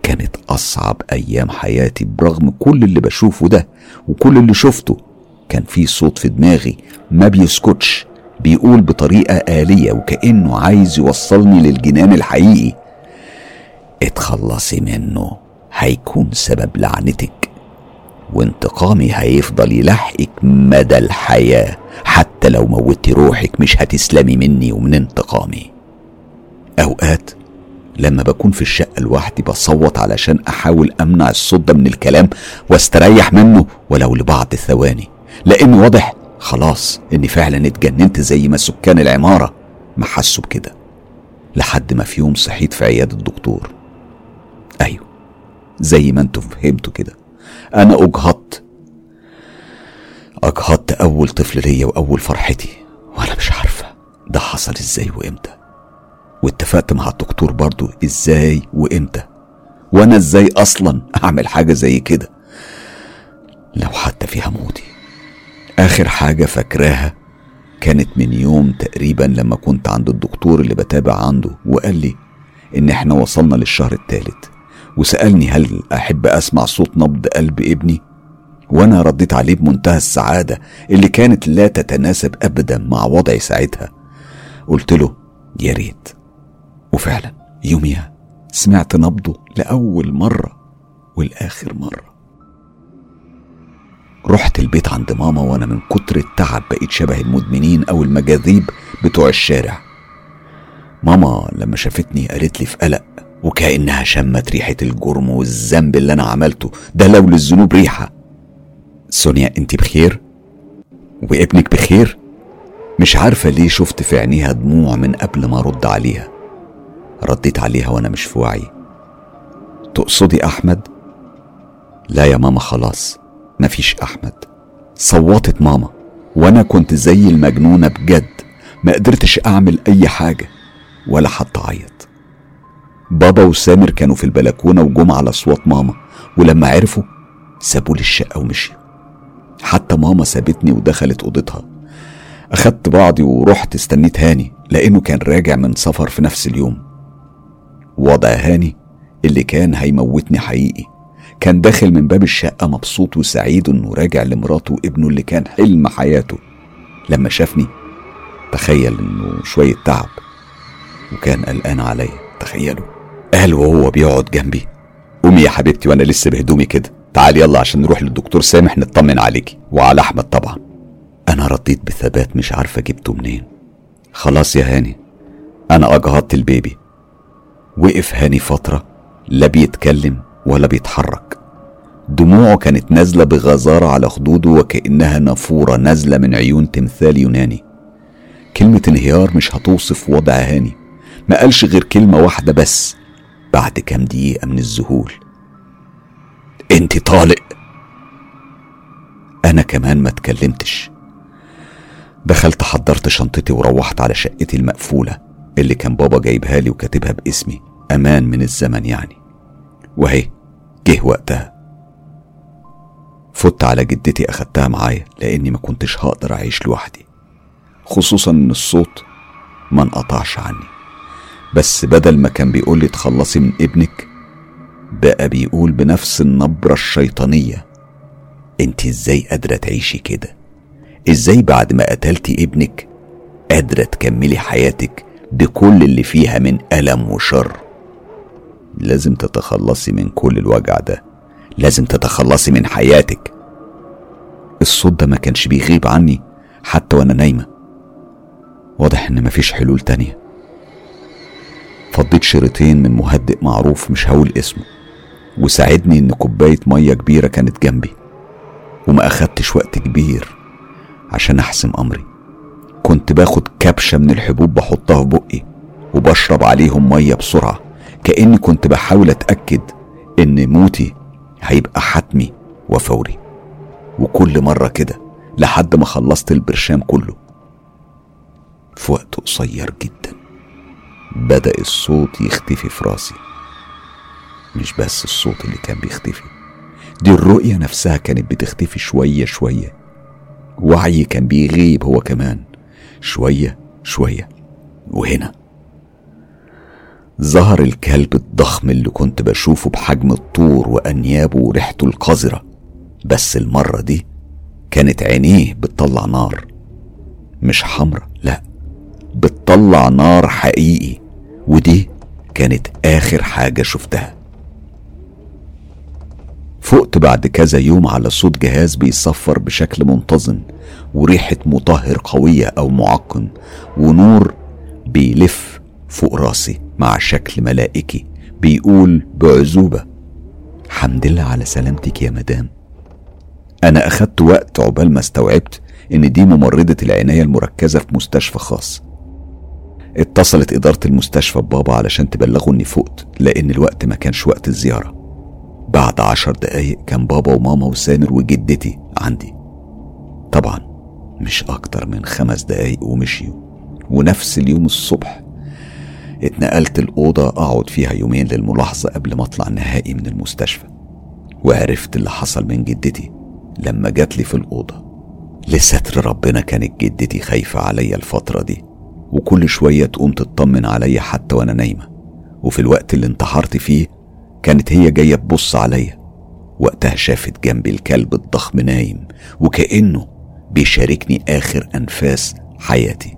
[0.03, 3.67] كانت أصعب أيام حياتي برغم كل اللي بشوفه ده
[4.07, 4.97] وكل اللي شفته.
[5.49, 6.77] كان في صوت في دماغي
[7.11, 8.05] ما بيسكتش
[8.39, 12.75] بيقول بطريقة آلية وكأنه عايز يوصلني للجنان الحقيقي.
[14.03, 15.37] اتخلصي منه.
[15.73, 17.49] هيكون سبب لعنتك.
[18.33, 21.77] وانتقامي هيفضل يلحقك مدى الحياة.
[22.05, 25.71] حتى لو موتي روحك مش هتسلمي مني ومن انتقامي.
[26.79, 27.31] أوقات
[27.99, 32.29] لما بكون في الشقة لوحدي بصوت علشان أحاول أمنع الصوت ده من الكلام
[32.69, 35.07] واستريح منه ولو لبعض الثواني.
[35.45, 39.53] لأن واضح خلاص إني فعلا اتجننت زي ما سكان العمارة.
[39.97, 40.75] ما حسوا بكده.
[41.55, 43.69] لحد ما في يوم صحيت في عيادة الدكتور.
[44.81, 45.05] أيوه
[45.79, 47.13] زي ما أنتوا فهمتوا كده.
[47.75, 48.63] أنا أجهضت.
[50.43, 52.69] أجهضت أول طفل ليا وأول فرحتي
[53.17, 53.85] وأنا مش عارفة
[54.27, 55.51] ده حصل إزاي وإمتى.
[56.43, 59.23] واتفقت مع الدكتور برضو إزاي وإمتى.
[59.93, 62.29] وأنا إزاي أصلا أعمل حاجة زي كده؟
[63.75, 64.83] لو حتى فيها موتي.
[65.79, 67.13] آخر حاجة فاكراها
[67.81, 72.15] كانت من يوم تقريبا لما كنت عند الدكتور اللي بتابع عنده وقال لي
[72.77, 74.45] إن إحنا وصلنا للشهر الثالث
[74.97, 78.01] وسألني هل أحب أسمع صوت نبض قلب ابني؟
[78.69, 83.89] وأنا رديت عليه بمنتهى السعادة اللي كانت لا تتناسب أبدا مع وضعي ساعتها.
[84.67, 85.15] قلت له
[85.61, 86.09] يا ريت.
[86.93, 88.13] وفعلا يوميها
[88.51, 90.57] سمعت نبضه لأول مرة
[91.15, 92.13] والآخر مرة.
[94.27, 98.69] رحت البيت عند ماما وأنا من كتر التعب بقيت شبه المدمنين أو المجاذيب
[99.03, 99.79] بتوع الشارع.
[101.03, 103.03] ماما لما شافتني قالت لي في قلق
[103.43, 106.71] وكأنها شمت ريحة الجرم والذنب اللي أنا عملته.
[106.95, 108.11] ده لو للذنوب ريحة.
[109.09, 110.19] سونيا أنت بخير؟
[111.31, 112.17] وابنك بخير؟
[112.99, 116.27] مش عارفة ليه شفت في عينيها دموع من قبل ما أرد عليها.
[117.23, 118.63] رديت عليها وأنا مش في وعي.
[119.95, 120.87] تقصدي أحمد؟
[122.09, 123.17] لا يا ماما خلاص.
[123.59, 124.33] مفيش أحمد.
[124.95, 125.89] صوتت ماما.
[126.35, 128.25] وأنا كنت زي المجنونة بجد.
[128.83, 130.49] ما قدرتش أعمل أي حاجة.
[131.07, 131.92] ولا حتى أعيط.
[133.13, 135.93] بابا وسامر كانوا في البلكونة وجم على أصوات ماما
[136.37, 137.03] ولما عرفوا
[137.59, 138.77] سابوا لي الشقة ومشيوا.
[139.61, 141.65] حتى ماما سابتني ودخلت أوضتها.
[142.51, 146.77] أخدت بعضي ورحت استنيت هاني لأنه كان راجع من سفر في نفس اليوم.
[147.97, 148.75] وضع هاني
[149.25, 150.83] اللي كان هيموتني حقيقي.
[151.39, 156.37] كان داخل من باب الشقة مبسوط وسعيد إنه راجع لمراته وابنه اللي كان حلم حياته.
[157.09, 157.67] لما شافني
[158.51, 160.09] تخيل إنه شوية تعب
[161.13, 162.23] وكان قلقان عليا.
[162.39, 162.92] تخيلوا.
[163.33, 164.67] قال وهو بيقعد جنبي.
[165.23, 166.89] قومي يا حبيبتي وأنا لسه بهدومي كده.
[167.13, 170.57] تعالي يلا عشان نروح للدكتور سامح نطمن عليكي وعلى أحمد طبعا.
[171.29, 173.43] أنا رديت بثبات مش عارفة جبته منين.
[174.13, 174.97] خلاص يا هاني.
[175.71, 176.77] أنا أجهضت البيبي.
[177.77, 178.83] وقف هاني فترة
[179.27, 181.37] لا بيتكلم ولا بيتحرك.
[182.09, 187.63] دموعه كانت نازلة بغزارة على خدوده وكأنها نافورة نازلة من عيون تمثال يوناني.
[188.57, 190.71] كلمة انهيار مش هتوصف وضع هاني.
[191.29, 192.95] ما قالش غير كلمة واحدة بس.
[193.53, 195.13] بعد كام دقيقة من الذهول.
[196.71, 197.43] انت طالق.
[199.45, 200.91] أنا كمان ما اتكلمتش.
[202.25, 205.17] دخلت حضرت شنطتي وروحت على شقتي المقفولة
[205.57, 207.61] اللي كان بابا جايبها لي وكاتبها باسمي
[207.91, 209.17] أمان من الزمن يعني.
[209.97, 210.29] وهي
[210.87, 211.53] جه وقتها.
[213.33, 217.05] فت على جدتي أخدتها معايا لأني ما كنتش هقدر أعيش لوحدي
[217.85, 219.03] خصوصا إن الصوت
[219.71, 220.72] ما انقطعش عني.
[221.55, 224.07] بس بدل ما كان بيقول لي تخلصي من ابنك
[225.01, 227.65] بقى بيقول بنفس النبرة الشيطانية.
[228.61, 230.35] انت إزاي قادرة تعيشي كده؟
[231.09, 232.87] إزاي بعد ما قتلتي ابنك
[233.51, 237.57] قادرة تكملي حياتك بكل اللي فيها من ألم وشر؟
[238.77, 241.03] لازم تتخلصي من كل الوجع ده.
[241.57, 243.33] لازم تتخلصي من حياتك.
[244.61, 246.21] الصوت ده ما كانش بيغيب عني
[246.63, 247.45] حتى وأنا نايمة.
[248.79, 250.22] واضح إن مفيش حلول تانية.
[251.93, 254.63] فضيت شريطين من مهدئ معروف مش هقول اسمه
[255.37, 257.93] وساعدني إن كوباية مية كبيرة كانت جنبي
[258.87, 260.27] وما أخدتش وقت كبير
[261.11, 262.05] عشان أحسم أمري.
[262.83, 265.45] كنت باخد كبشة من الحبوب بحطها في بقي
[265.93, 267.59] وبشرب عليهم مية بسرعة
[268.03, 269.61] كأني كنت بحاول أتأكد
[270.19, 270.93] إن موتي
[271.41, 272.33] هيبقى حتمي
[272.69, 273.19] وفوري.
[273.99, 275.01] وكل مرة كده
[275.37, 277.15] لحد ما خلصت البرشام كله
[278.75, 280.22] في وقت قصير جدا.
[281.15, 283.15] بدأ الصوت يختفي في راسي.
[284.55, 286.23] مش بس الصوت اللي كان بيختفي
[287.01, 289.73] دي الرؤية نفسها كانت بتختفي شوية شوية.
[290.57, 292.43] وعي كان بيغيب هو كمان.
[293.01, 294.29] شوية شوية.
[294.87, 295.31] وهنا
[297.21, 302.43] ظهر الكلب الضخم اللي كنت بشوفه بحجم الطور وأنيابه وريحته القذرة.
[303.05, 304.05] بس المرة دي
[304.71, 306.45] كانت عينيه بتطلع نار.
[307.41, 308.43] مش حمرة لا
[309.15, 311.02] بتطلع نار حقيقي.
[311.47, 311.89] ودي
[312.33, 314.13] كانت آخر حاجة شفتها.
[316.61, 320.39] فقت بعد كذا يوم على صوت جهاز بيصفر بشكل منتظم
[320.93, 323.27] وريحة مطهر قوية أو معقم
[323.77, 324.33] ونور
[324.85, 328.05] بيلف فوق راسي مع شكل ملائكي
[328.41, 329.85] بيقول بعزوبة
[330.69, 332.49] حمد لله على سلامتك يا مدام.
[333.63, 335.61] أنا أخدت وقت عقبال ما استوعبت
[335.93, 338.82] إن دي ممرضة العناية المركزة في مستشفى خاص.
[339.97, 345.03] اتصلت إدارة المستشفى ببابا علشان تبلغه إني فقت لأن الوقت ما كانش وقت الزيارة.
[345.69, 349.33] بعد عشر دقايق كان بابا وماما وسامر وجدتي عندي.
[350.31, 350.59] طبعا
[351.21, 353.43] مش أكتر من خمس دقايق ومشيوا.
[353.89, 355.23] ونفس اليوم الصبح
[356.23, 360.67] اتنقلت الأوضة أقعد فيها يومين للملاحظة قبل ما أطلع نهائي من المستشفى.
[361.43, 363.11] وعرفت اللي حصل من جدتي
[363.59, 364.83] لما جات لي في الأوضة.
[365.47, 368.72] لستر ربنا كانت جدتي خايفة عليا الفترة دي.
[369.13, 371.87] وكل شوية تقوم تطمن عليا حتى وأنا نايمة.
[372.43, 373.87] وفي الوقت اللي انتحرت فيه
[374.43, 375.99] كانت هي جاية تبص عليا.
[376.59, 379.07] وقتها شافت جنبي الكلب الضخم نايم
[379.39, 380.07] وكأنه
[380.51, 383.17] بيشاركني آخر أنفاس حياتي.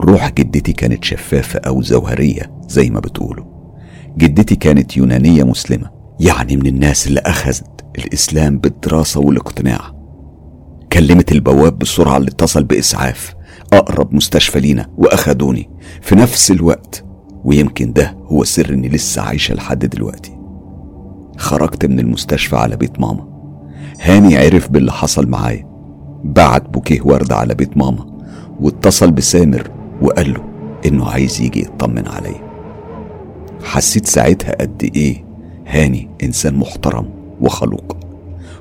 [0.00, 3.44] روح جدتي كانت شفافة أو زوهرية زي ما بتقولوا.
[4.18, 9.80] جدتي كانت يونانية مسلمة يعني من الناس اللي أخذت الإسلام بالدراسة والاقتناع.
[10.92, 13.34] كلمت البواب بسرعة اللي اتصل بإسعاف.
[13.72, 17.04] أقرب مستشفى لينا وأخدوني في نفس الوقت
[17.44, 20.38] ويمكن ده هو سر إني لسه عايشة لحد دلوقتي.
[21.36, 23.28] خرجت من المستشفى على بيت ماما.
[24.00, 25.66] هاني عرف باللي حصل معايا.
[26.24, 28.06] بعت بوكيه وردة على بيت ماما
[28.60, 29.70] واتصل بسامر
[30.02, 30.44] وقال له
[30.86, 32.44] إنه عايز يجي يطمن عليا.
[33.64, 35.24] حسيت ساعتها قد إيه
[35.66, 37.08] هاني إنسان محترم
[37.40, 37.96] وخلوق.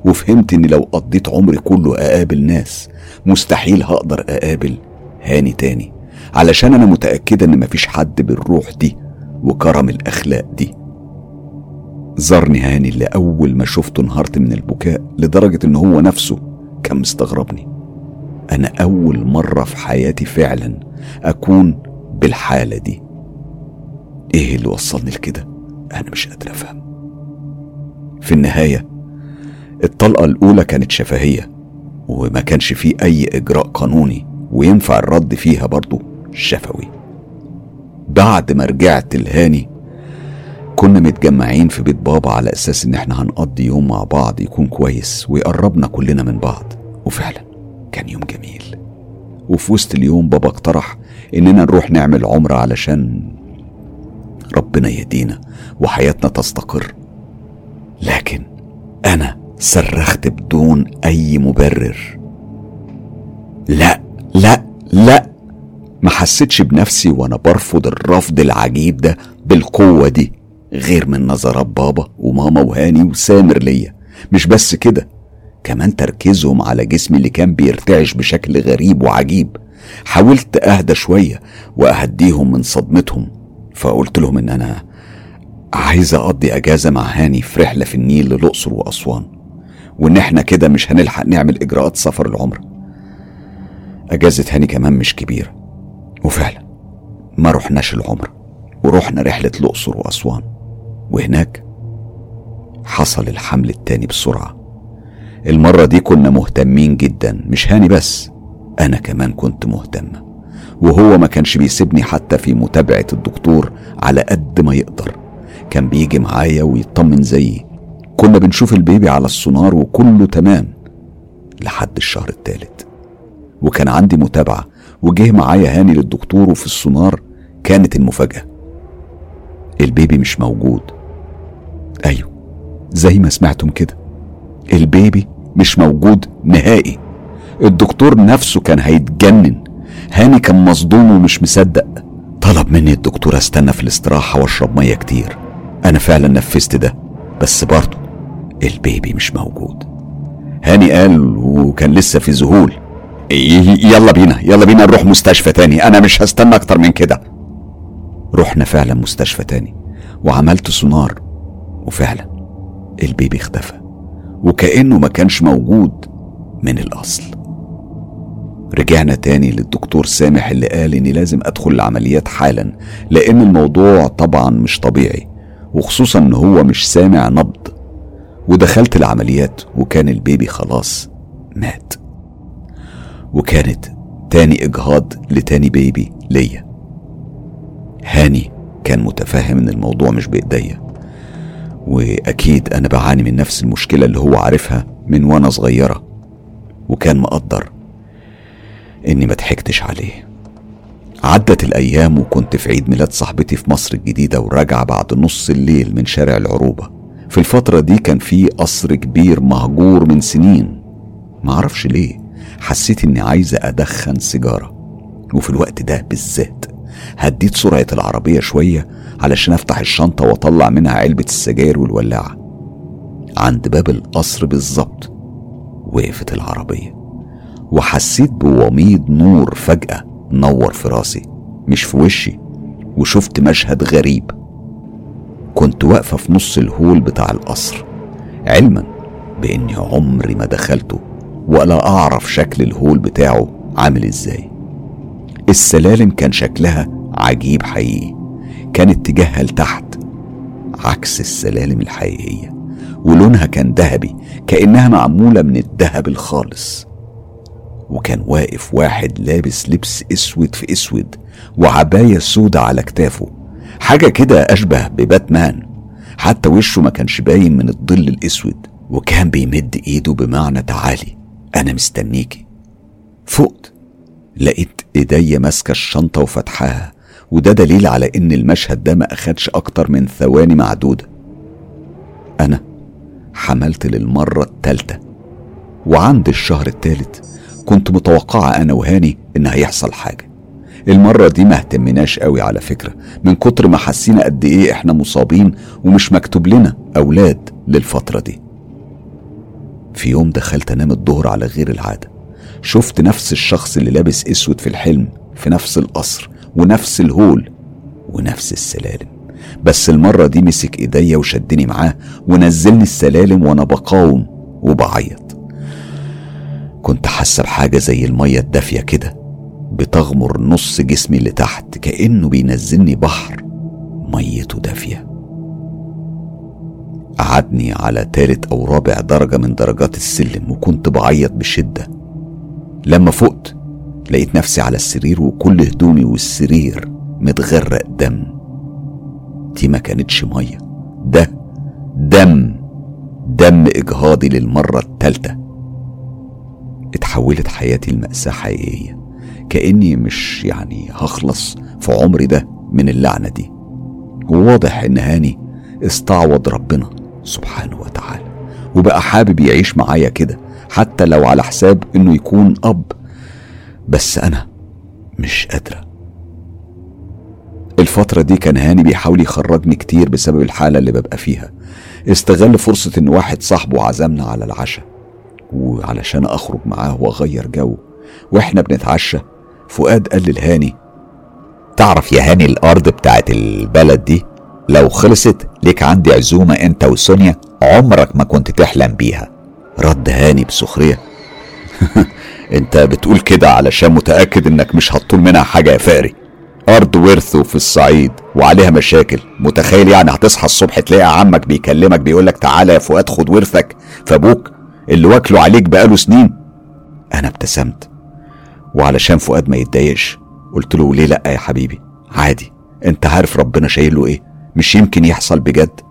[0.05, 2.89] وفهمت إني لو قضيت عمري كله أقابل ناس
[3.25, 4.77] مستحيل هقدر أقابل
[5.23, 5.93] هاني تاني
[6.35, 8.97] علشان أنا متأكدة إن مفيش حد بالروح دي
[9.43, 10.75] وكرم الأخلاق دي.
[12.17, 16.39] زارني هاني اللي أول ما شفته انهارت من البكاء لدرجة إن هو نفسه
[16.83, 17.67] كان مستغربني.
[18.51, 20.79] أنا أول مرة في حياتي فعلا
[21.23, 21.79] أكون
[22.21, 23.01] بالحالة دي.
[24.35, 25.47] إيه اللي وصلني لكده؟
[25.93, 26.83] أنا مش قادر أفهم.
[28.21, 28.87] في النهاية
[29.83, 31.49] الطلقة الأولى كانت شفهية
[32.07, 34.32] وما كانش فيه أي إجراء قانوني.
[34.53, 35.99] وينفع الرد فيها برضه
[36.31, 36.89] شفوي
[38.09, 39.69] بعد ما رجعت الهاني
[40.75, 45.25] كنا متجمعين في بيت بابا على أساس إن إحنا هنقضي يوم مع بعض يكون كويس
[45.29, 46.73] ويقربنا كلنا من بعض.
[47.05, 47.41] وفعلا
[47.91, 48.75] كان يوم جميل.
[49.49, 50.97] وفي وسط اليوم بابا اقترح
[51.35, 53.21] إننا نروح نعمل عمرة علشان
[54.57, 55.41] ربنا يهدينا
[55.79, 56.93] وحياتنا تستقر.
[58.01, 58.43] لكن
[59.05, 62.19] أنا صرخت بدون أي مبرر.
[63.69, 63.92] لا
[64.33, 65.29] لا لا.
[66.01, 70.33] ما حسيتش بنفسي وأنا برفض الرفض العجيب ده بالقوة دي
[70.73, 73.95] غير من نظرات بابا وماما وهاني وسامر ليا.
[74.31, 75.07] مش بس كده
[75.63, 79.57] كمان تركيزهم على جسمي اللي كان بيرتعش بشكل غريب وعجيب.
[80.05, 81.39] حاولت أهدى شوية
[81.77, 83.27] وأهديهم من صدمتهم
[83.75, 84.83] فقلت لهم إن أنا
[85.73, 89.25] عايز أقضي أجازة مع هاني في رحلة في النيل للأقصر وأسوان
[89.99, 92.61] وإن إحنا كده مش هنلحق نعمل إجراءات سفر العمرة
[94.11, 95.53] أجازة هاني كمان مش كبيرة.
[96.23, 96.63] وفعلا
[97.37, 98.33] ما رحناش العمرة
[98.83, 100.41] ورحنا رحلة الأقصر وأسوان.
[101.11, 101.63] وهناك
[102.85, 104.57] حصل الحمل التاني بسرعة.
[105.47, 108.31] المرة دي كنا مهتمين جدا مش هاني بس
[108.79, 110.23] أنا كمان كنت مهتمة
[110.81, 113.71] وهو ما كانش بيسيبني حتى في متابعة الدكتور
[114.03, 115.15] على قد ما يقدر.
[115.69, 117.65] كان بيجي معايا ويطمن زيي.
[118.17, 120.67] كنا بنشوف البيبي على السونار وكله تمام
[121.61, 122.82] لحد الشهر التالت.
[123.63, 124.65] وكان عندي متابعة
[125.01, 127.21] وجه معايا هاني للدكتور وفي السونار
[127.63, 128.41] كانت المفاجأة.
[129.81, 130.81] البيبي مش موجود.
[132.05, 132.31] أيوه
[132.91, 133.97] زي ما سمعتم كده.
[134.73, 136.99] البيبي مش موجود نهائي.
[137.61, 139.63] الدكتور نفسه كان هيتجنن.
[140.13, 141.85] هاني كان مصدوم ومش مصدق.
[142.41, 145.37] طلب مني الدكتور استنى في الاستراحة واشرب مية كتير.
[145.85, 146.95] أنا فعلا نفذت ده
[147.41, 147.97] بس برضه
[148.63, 149.83] البيبي مش موجود.
[150.63, 152.73] هاني قال وكان لسه في ذهول.
[153.31, 155.87] يلا بينا يلا بينا نروح مستشفى تاني.
[155.87, 157.21] أنا مش هستنى أكتر من كده.
[158.35, 159.75] رحنا فعلا مستشفى تاني.
[160.23, 161.21] وعملت سونار
[161.85, 162.29] وفعلا
[163.03, 163.73] البيبي اختفى
[164.43, 166.05] وكأنه ما كانش موجود
[166.63, 167.23] من الأصل.
[168.79, 172.77] رجعنا تاني للدكتور سامح اللي قال إني لازم أدخل العمليات حالا
[173.09, 175.27] لأن الموضوع طبعا مش طبيعي.
[175.73, 177.67] وخصوصا إن هو مش سامع نبض.
[178.47, 181.09] ودخلت العمليات وكان البيبي خلاص
[181.55, 181.93] مات.
[183.33, 183.85] وكانت
[184.29, 186.65] تاني إجهاض لتاني بيبي ليا.
[188.05, 188.51] هاني
[188.83, 190.81] كان متفهم إن الموضوع مش بإيديا
[191.87, 196.03] وأكيد أنا بعاني من نفس المشكلة اللي هو عارفها من وأنا صغيرة
[196.89, 197.69] وكان مقدر
[199.07, 200.27] إني ما ضحكتش عليه.
[201.23, 206.05] عدت الأيام وكنت في عيد ميلاد صاحبتي في مصر الجديدة وراجعة بعد نص الليل من
[206.05, 206.89] شارع العروبة.
[207.29, 210.81] في الفترة دي كان في قصر كبير مهجور من سنين.
[211.43, 212.22] معرفش ليه.
[212.63, 214.73] حسيت إني عايزة أدخن سيجارة.
[215.33, 216.65] وفي الوقت ده بالذات
[217.17, 218.87] هديت سرعة العربية شوية
[219.21, 222.37] علشان أفتح الشنطة وأطلع منها علبة السجاير والولاعة.
[223.37, 225.11] عند باب القصر بالظبط
[225.85, 226.95] وقفت العربية.
[227.71, 231.21] وحسيت بوميض نور فجأة نور في راسي
[231.67, 232.39] مش في وشي
[232.97, 234.31] وشفت مشهد غريب.
[235.55, 237.85] كنت واقفة في نص الهول بتاع القصر
[238.47, 238.83] علما
[239.41, 240.99] بإني عمري ما دخلته.
[241.47, 244.49] ولا أعرف شكل الهول بتاعه عامل إزاي.
[245.49, 248.15] السلالم كان شكلها عجيب حقيقي
[248.73, 249.85] كان اتجاهها لتحت
[250.85, 252.53] عكس السلالم الحقيقية
[253.03, 254.15] ولونها كان ذهبي
[254.47, 256.87] كأنها معمولة من الذهب الخالص.
[257.89, 261.15] وكان واقف واحد لابس لبس أسود في أسود
[261.57, 263.27] وعباية سودة على كتافه
[263.79, 265.61] حاجة كده أشبه بباتمان.
[266.17, 271.22] حتى وشه ما كانش باين من الظل الأسود وكان بيمد إيده بمعنى تعالي.
[271.55, 272.45] أنا مستنيكي
[273.25, 273.73] فقت
[274.37, 276.93] لقيت إيديا ماسكة الشنطة وفتحاها
[277.31, 281.05] وده دليل على إن المشهد ده ما أخدش أكتر من ثواني معدودة.
[282.39, 282.59] أنا
[283.33, 284.99] حملت للمرة التالتة
[285.85, 287.23] وعند الشهر التالت
[287.65, 290.29] كنت متوقعة أنا وهاني إن هيحصل حاجة.
[290.87, 295.51] المرة دي ما اهتمناش قوي على فكرة من كتر ما حسينا قد إيه إحنا مصابين
[295.83, 298.41] ومش مكتوب لنا أولاد للفترة دي.
[299.93, 302.11] في يوم دخلت انام الظهر على غير العادة.
[302.61, 307.51] شفت نفس الشخص اللي لابس أسود في الحلم في نفس القصر ونفس الهول
[308.09, 309.07] ونفس السلالم.
[309.63, 311.95] بس المرة دي مسك إيديا وشدني معاه
[312.27, 314.27] ونزلني السلالم وأنا بقاوم
[314.61, 315.37] وبعيط.
[316.81, 319.15] كنت حاسة بحاجة زي المية الدافية كده
[319.71, 323.43] بتغمر نص جسمي اللي تحت كأنه بينزلني بحر
[324.13, 325.12] ميته دافية.
[327.17, 331.87] قعدني على تالت أو رابع درجة من درجات السلم وكنت بعيط بشدة.
[332.85, 333.55] لما فقت
[334.11, 338.23] لقيت نفسي على السرير وكل هدومي والسرير متغرق دم.
[339.55, 340.57] دي ما كانتش مية.
[341.05, 341.31] ده
[341.95, 342.55] دم.
[343.27, 345.37] دم إجهاضي للمرة التالتة.
[346.95, 348.99] اتحولت حياتي لمأساة حقيقية.
[349.49, 353.51] كأني مش يعني هخلص في عمري ده من اللعنة دي.
[354.29, 355.39] وواضح إن هاني
[355.83, 356.89] استعوض ربنا.
[357.23, 358.25] سبحانه وتعالى.
[358.75, 362.83] وبقى حابب يعيش معايا كده حتى لو على حساب إنه يكون أب.
[363.87, 364.47] بس أنا
[365.19, 365.81] مش قادرة.
[367.79, 371.51] الفترة دي كان هاني بيحاول يخرجني كتير بسبب الحالة اللي ببقى فيها.
[372.07, 374.85] استغل فرصة إن واحد صاحبه عزمنا على العشاء
[375.53, 377.77] وعلشان أخرج معاه وأغير جو.
[378.31, 379.17] وإحنا بنتعشى
[379.67, 380.75] فؤاد قال للهاني
[381.77, 384.25] تعرف يا هاني الأرض بتاعت البلد دي؟
[384.69, 389.29] لو خلصت ليك عندي عزومة أنت وسونيا عمرك ما كنت تحلم بيها.
[389.79, 390.99] رد هاني بسخرية.
[392.53, 396.15] انت بتقول كده علشان متأكد انك مش هتطول منها حاجة يا فقري
[396.69, 399.19] أرض ورثه في الصعيد وعليها مشاكل.
[399.39, 403.75] متخيل يعني هتصحى الصبح تلاقي عمك بيكلمك بيقولك تعالى يا فؤاد خد ورثك.
[404.05, 404.51] فابوك
[404.89, 406.35] اللي واكله عليك بقاله سنين.
[407.13, 407.89] أنا ابتسمت.
[408.75, 410.17] وعلشان فؤاد ما يتضايقش
[410.53, 412.53] قلت له ليه لأ يا حبيبي؟ عادي.
[412.85, 415.81] انت عارف ربنا شايل له إيه؟ مش يمكن يحصل بجد.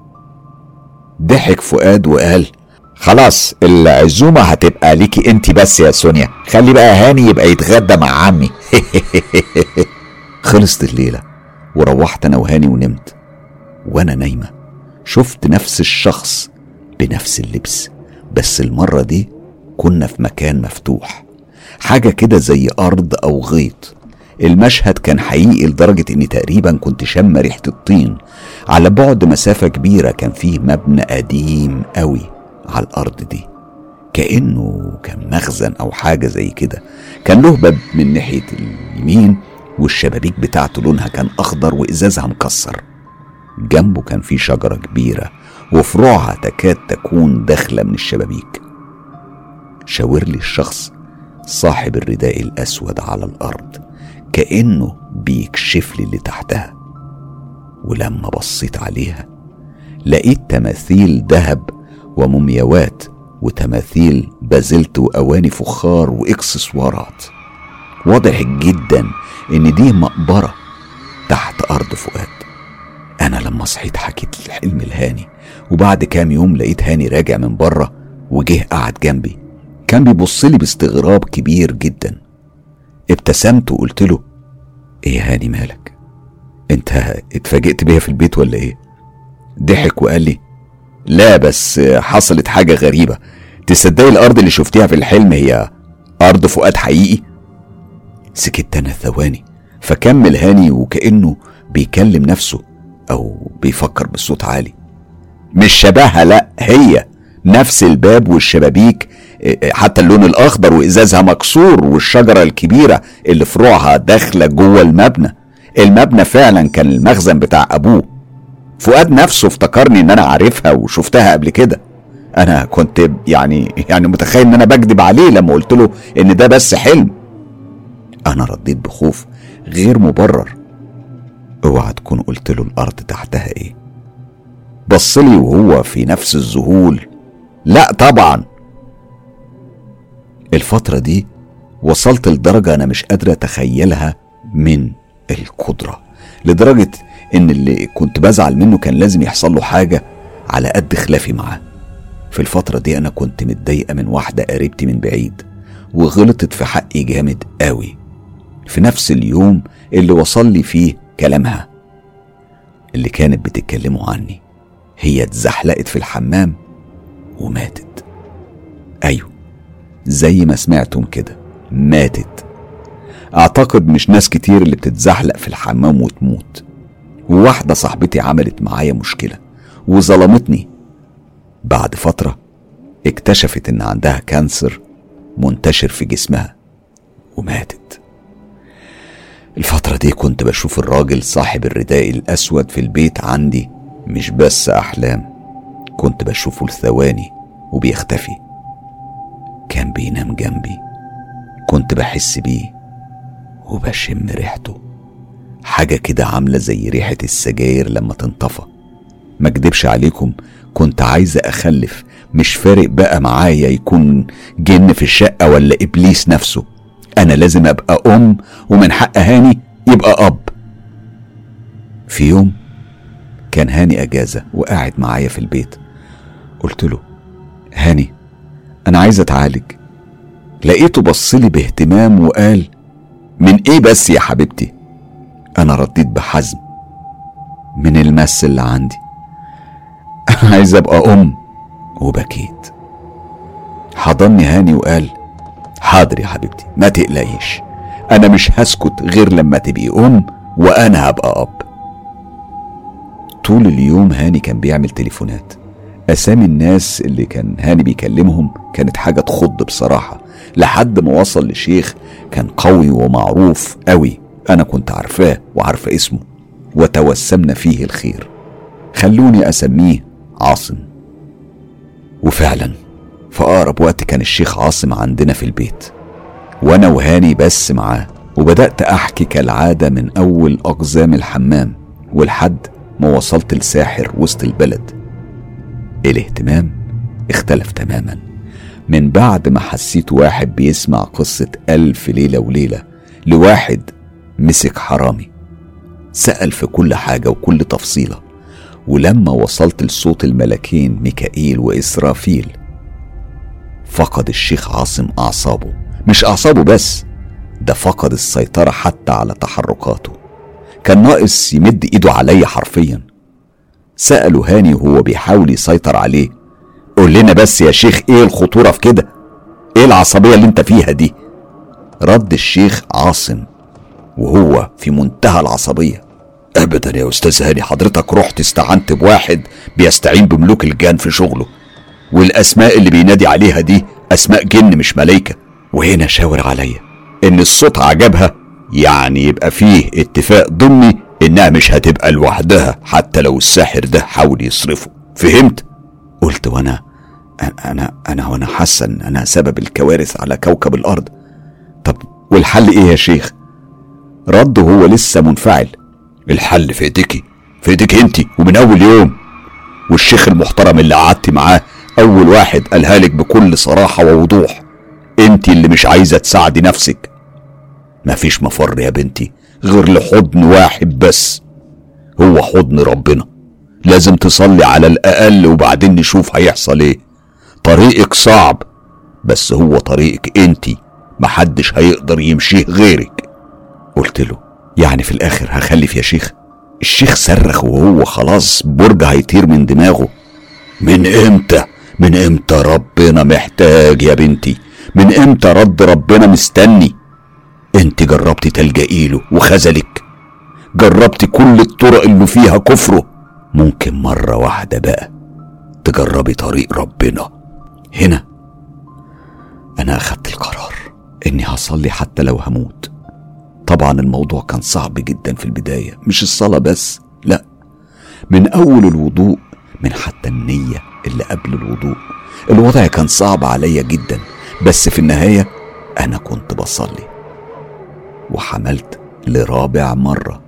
[1.23, 2.47] ضحك فؤاد وقال
[2.95, 6.29] خلاص العزومة هتبقى ليكي انت بس يا سونيا.
[6.49, 8.51] خلي بقى هاني يبقى يتغدى مع عمي.
[10.43, 11.23] خلصت الليلة
[11.77, 13.15] وروحت أنا وهاني ونمت.
[13.89, 14.51] وأنا نايمة
[15.05, 16.51] شفت نفس الشخص
[17.01, 17.91] بنفس اللبس.
[18.33, 19.29] بس المرة دي
[19.77, 21.25] كنا في مكان مفتوح
[21.81, 23.95] حاجة كده زي أرض أو غيط.
[24.43, 28.19] المشهد كان حقيقي لدرجة إني تقريبا كنت شم ريحة الطين.
[28.69, 32.21] على بعد مسافة كبيرة كان فيه مبنى قديم قوي
[32.69, 33.47] على الأرض دي.
[34.13, 36.83] كأنه كان مخزن أو حاجة زي كده.
[37.25, 39.37] كان له باب من ناحية اليمين
[39.79, 42.83] والشبابيك بتاعته لونها كان أخضر وإزازها مكسر.
[43.59, 45.31] جنبه كان في شجرة كبيرة
[45.73, 48.63] وفروعها تكاد تكون داخلة من الشبابيك.
[49.87, 50.93] شاور لي الشخص
[51.47, 53.77] صاحب الرداء الأسود على الأرض
[54.33, 56.82] كأنه بيكشف لي اللي تحتها.
[57.85, 59.27] ولما بصيت عليها
[60.07, 61.71] لقيت تماثيل ذهب
[62.17, 63.03] ومومياوات
[63.43, 67.25] وتماثيل بازلت وأواني فخار وإكسسوارات.
[68.07, 69.05] واضح جدا
[69.53, 70.55] إن دي مقبرة
[71.29, 72.27] تحت أرض فؤاد.
[73.21, 75.29] أنا لما صحيت حكيت الحلم لهاني
[75.71, 77.93] وبعد كام يوم لقيت هاني راجع من بره
[78.31, 79.39] وجه قعد جنبي.
[79.87, 82.21] كان بيبص لي باستغراب كبير جدا.
[83.11, 84.23] ابتسمت وقلت له
[85.07, 85.92] إيه هاني مالك؟
[86.73, 86.93] انت
[87.35, 88.79] اتفاجئت بيها في البيت ولا إيه؟
[89.63, 90.41] ضحك وقال لي
[91.07, 93.19] لا بس حصلت حاجة غريبة.
[93.67, 95.71] تصدقي الأرض اللي شفتيها في الحلم هي
[96.23, 97.23] أرض فؤاد حقيقي؟
[98.35, 99.45] سكت أنا ثواني.
[99.81, 101.37] فكمل هاني وكأنه
[101.71, 102.61] بيكلم نفسه
[103.11, 104.75] أو بيفكر بصوت عالي.
[105.55, 107.07] مش شبهها لا هي
[107.45, 109.09] نفس الباب والشبابيك
[109.73, 115.37] حتى اللون الأخضر وإزازها مكسور والشجرة الكبيرة اللي فروعها داخلة جوه المبنى.
[115.79, 118.03] المبنى فعلا كان المخزن بتاع أبوه.
[118.79, 121.81] فؤاد نفسه افتكرني إن أنا عارفها وشفتها قبل كده.
[122.37, 126.75] أنا كنت يعني يعني متخيل إن أنا بكذب عليه لما قلت له إن ده بس
[126.75, 127.11] حلم.
[128.27, 129.27] أنا رديت بخوف
[129.67, 130.55] غير مبرر.
[131.65, 133.75] أوعى تكون قلت له الأرض تحتها إيه.
[134.89, 137.01] بصلي وهو في نفس الذهول.
[137.65, 138.45] لا طبعا.
[140.55, 141.27] الفترة دي
[141.83, 144.15] وصلت لدرجة أنا مش قادر أتخيلها
[144.55, 144.91] من
[145.39, 146.01] القدرة
[146.45, 146.91] لدرجة
[147.35, 150.03] إن اللي كنت بزعل منه كان لازم يحصل له حاجة
[150.51, 151.61] على قد خلافي معاه.
[152.31, 155.43] في الفترة دي أنا كنت متضايقة من واحدة قريبتي من بعيد
[155.95, 157.97] وغلطت في حقي جامد قوي.
[158.67, 159.63] في نفس اليوم
[159.93, 161.69] اللي وصل لي فيه كلامها
[162.95, 164.41] اللي كانت بتتكلمه عني.
[164.99, 166.55] هي اتزحلقت في الحمام
[167.39, 168.05] وماتت.
[169.05, 169.31] أيوه
[170.07, 171.37] زي ما سمعتم كده
[171.71, 172.45] ماتت.
[173.35, 176.65] أعتقد مش ناس كتير اللي بتتزحلق في الحمام وتموت.
[177.29, 179.39] وواحدة صاحبتي عملت معايا مشكلة
[179.89, 180.69] وظلمتني.
[181.65, 182.39] بعد فترة
[183.07, 184.81] اكتشفت إن عندها كانسر
[185.39, 186.57] منتشر في جسمها
[187.37, 188.01] وماتت.
[189.57, 193.71] الفترة دي كنت بشوف الراجل صاحب الرداء الأسود في البيت عندي
[194.07, 195.33] مش بس أحلام.
[195.97, 197.31] كنت بشوفه لثواني
[197.73, 198.33] وبيختفي.
[199.69, 200.79] كان بينام جنبي.
[201.69, 202.82] كنت بحس بيه.
[203.73, 204.81] وبشم ريحته.
[205.65, 208.63] حاجة كده عاملة زي ريحة السجاير لما تنطفى.
[209.41, 210.33] ما اكدبش عليكم
[210.75, 212.05] كنت عايزة أخلف.
[212.35, 214.27] مش فارق بقى معايا يكون
[214.59, 216.65] جن في الشقة ولا إبليس نفسه.
[217.19, 218.37] أنا لازم أبقى أم
[218.69, 219.59] ومن حق هاني
[219.89, 220.39] يبقى أب.
[222.09, 222.53] في يوم
[223.51, 225.75] كان هاني أجازة وقاعد معايا في البيت.
[226.61, 226.99] قلت له
[227.75, 228.15] هاني
[228.87, 229.63] أنا عايز أتعالج.
[230.65, 232.69] لقيته بصلي باهتمام وقال
[233.41, 234.75] من إيه بس يا حبيبتي؟
[235.59, 236.59] أنا رديت بحزم
[237.77, 238.97] من المس اللي عندي.
[240.43, 241.35] أنا عايز أبقى أم
[242.01, 242.73] وبكيت.
[243.97, 245.11] حضني هاني وقال
[245.81, 247.63] حاضر يا حبيبتي ما تقلقيش.
[248.11, 250.27] أنا مش هسكت غير لما تبقي أم
[250.59, 251.63] وأنا هبقى أب.
[253.45, 255.53] طول اليوم هاني كان بيعمل تليفونات.
[256.11, 260.19] أسامي الناس اللي كان هاني بيكلمهم كانت حاجة تخض بصراحة.
[260.57, 261.95] لحد ما وصل لشيخ
[262.31, 264.21] كان قوي ومعروف قوي.
[264.51, 266.19] أنا كنت عارفاه وعارفة اسمه
[266.75, 268.29] وتوسمنا فيه الخير.
[268.95, 270.05] خلوني أسميه
[270.41, 270.77] عاصم.
[272.23, 272.73] وفعلا
[273.31, 275.85] في أقرب وقت كان الشيخ عاصم عندنا في البيت.
[276.63, 278.07] وأنا وهاني بس معاه.
[278.37, 281.75] وبدأت أحكي كالعادة من أول أقزام الحمام
[282.13, 282.57] ولحد
[283.01, 284.91] ما وصلت لساحر وسط البلد.
[286.07, 286.73] الاهتمام
[287.31, 288.19] اختلف تماما.
[288.89, 292.83] من بعد ما حسيت واحد بيسمع قصة ألف ليلة وليلة
[293.27, 293.91] لواحد
[294.39, 295.31] مسك حرامي.
[296.13, 298.17] سأل في كل حاجة وكل تفصيلة.
[298.89, 302.49] ولما وصلت لصوت الملكين ميكائيل وإسرافيل
[303.85, 305.75] فقد الشيخ عاصم أعصابه.
[306.09, 307.05] مش أعصابه بس
[307.61, 310.13] ده فقد السيطرة حتى على تحركاته.
[310.85, 313.01] كان ناقص يمد إيده عليا حرفيا.
[313.97, 316.29] سأله هاني وهو بيحاول يسيطر عليه.
[316.97, 319.09] قول لنا بس يا شيخ إيه الخطورة في كده؟
[319.77, 321.15] إيه العصبية اللي أنت فيها دي؟
[322.03, 323.45] رد الشيخ عاصم
[324.19, 326.05] وهو في منتهى العصبية.
[326.57, 329.43] ابدا يا أستاذ هاني حضرتك رحت استعنت بواحد
[329.77, 331.47] بيستعين بملوك الجان في شغله
[332.13, 335.35] والأسماء اللي بينادي عليها دي أسماء جن مش ملايكة.
[335.73, 336.81] وهنا شاور عليا
[337.25, 338.35] إن الصوت عجبها
[338.73, 344.91] يعني يبقى فيه اتفاق ضمني إنها مش هتبقى لوحدها حتى لو الساحر ده حاول يصرفه.
[345.17, 345.65] فهمت؟
[346.23, 346.83] قلت وأنا
[347.65, 351.09] أنا أنا وأنا حاسه ان أنا سبب الكوارث على كوكب الأرض.
[351.85, 351.97] طب
[352.31, 353.31] والحل إيه يا شيخ؟
[354.29, 355.69] رد هو لسه منفعل.
[356.31, 357.25] الحل في ايديكي
[357.63, 359.13] في ايديك انت ومن أول يوم.
[359.91, 361.61] والشيخ المحترم اللي قعدت معاه
[361.99, 364.63] أول واحد قالها لك بكل صراحة ووضوح.
[365.19, 367.11] انت اللي مش عايزة تساعدي نفسك.
[368.07, 369.33] مفيش مفر يا بنتي
[369.65, 371.43] غير لحضن واحد بس.
[372.21, 373.32] هو حضن ربنا.
[373.85, 376.99] لازم تصلي على الأقل وبعدين نشوف هيحصل إيه.
[377.65, 378.63] طريقك صعب
[379.25, 380.77] بس هو طريقك انتي
[381.21, 383.29] محدش هيقدر يمشيه غيرك.
[383.97, 384.39] قلت له
[384.77, 386.31] يعني في الآخر هخلف يا شيخ؟
[386.83, 390.09] الشيخ صرخ وهو خلاص برج هيطير من دماغه.
[390.81, 391.65] من إمتى؟
[391.99, 394.57] من إمتى ربنا محتاج يا بنتي؟
[394.95, 396.97] من إمتى رد ربنا مستني؟
[397.75, 400.03] أنت جربتي تلجئي له وخذلك.
[400.75, 403.12] جربتي كل الطرق اللي فيها كفره.
[403.55, 405.11] ممكن مرة واحدة بقى
[405.85, 407.31] تجربي طريق ربنا.
[407.95, 408.25] هنا.
[409.79, 410.75] أنا أخدت القرار
[411.27, 412.91] إني هصلي حتى لو هموت.
[413.67, 417.45] طبعا الموضوع كان صعب جدا في البداية مش الصلاة بس لا.
[418.31, 419.39] من أول الوضوء
[419.85, 421.97] من حتى النية اللي قبل الوضوء.
[422.51, 424.19] الوضع كان صعب عليا جدا
[424.67, 425.49] بس في النهاية
[426.01, 427.09] أنا كنت بصلي.
[428.31, 430.42] وحملت لرابع مرة.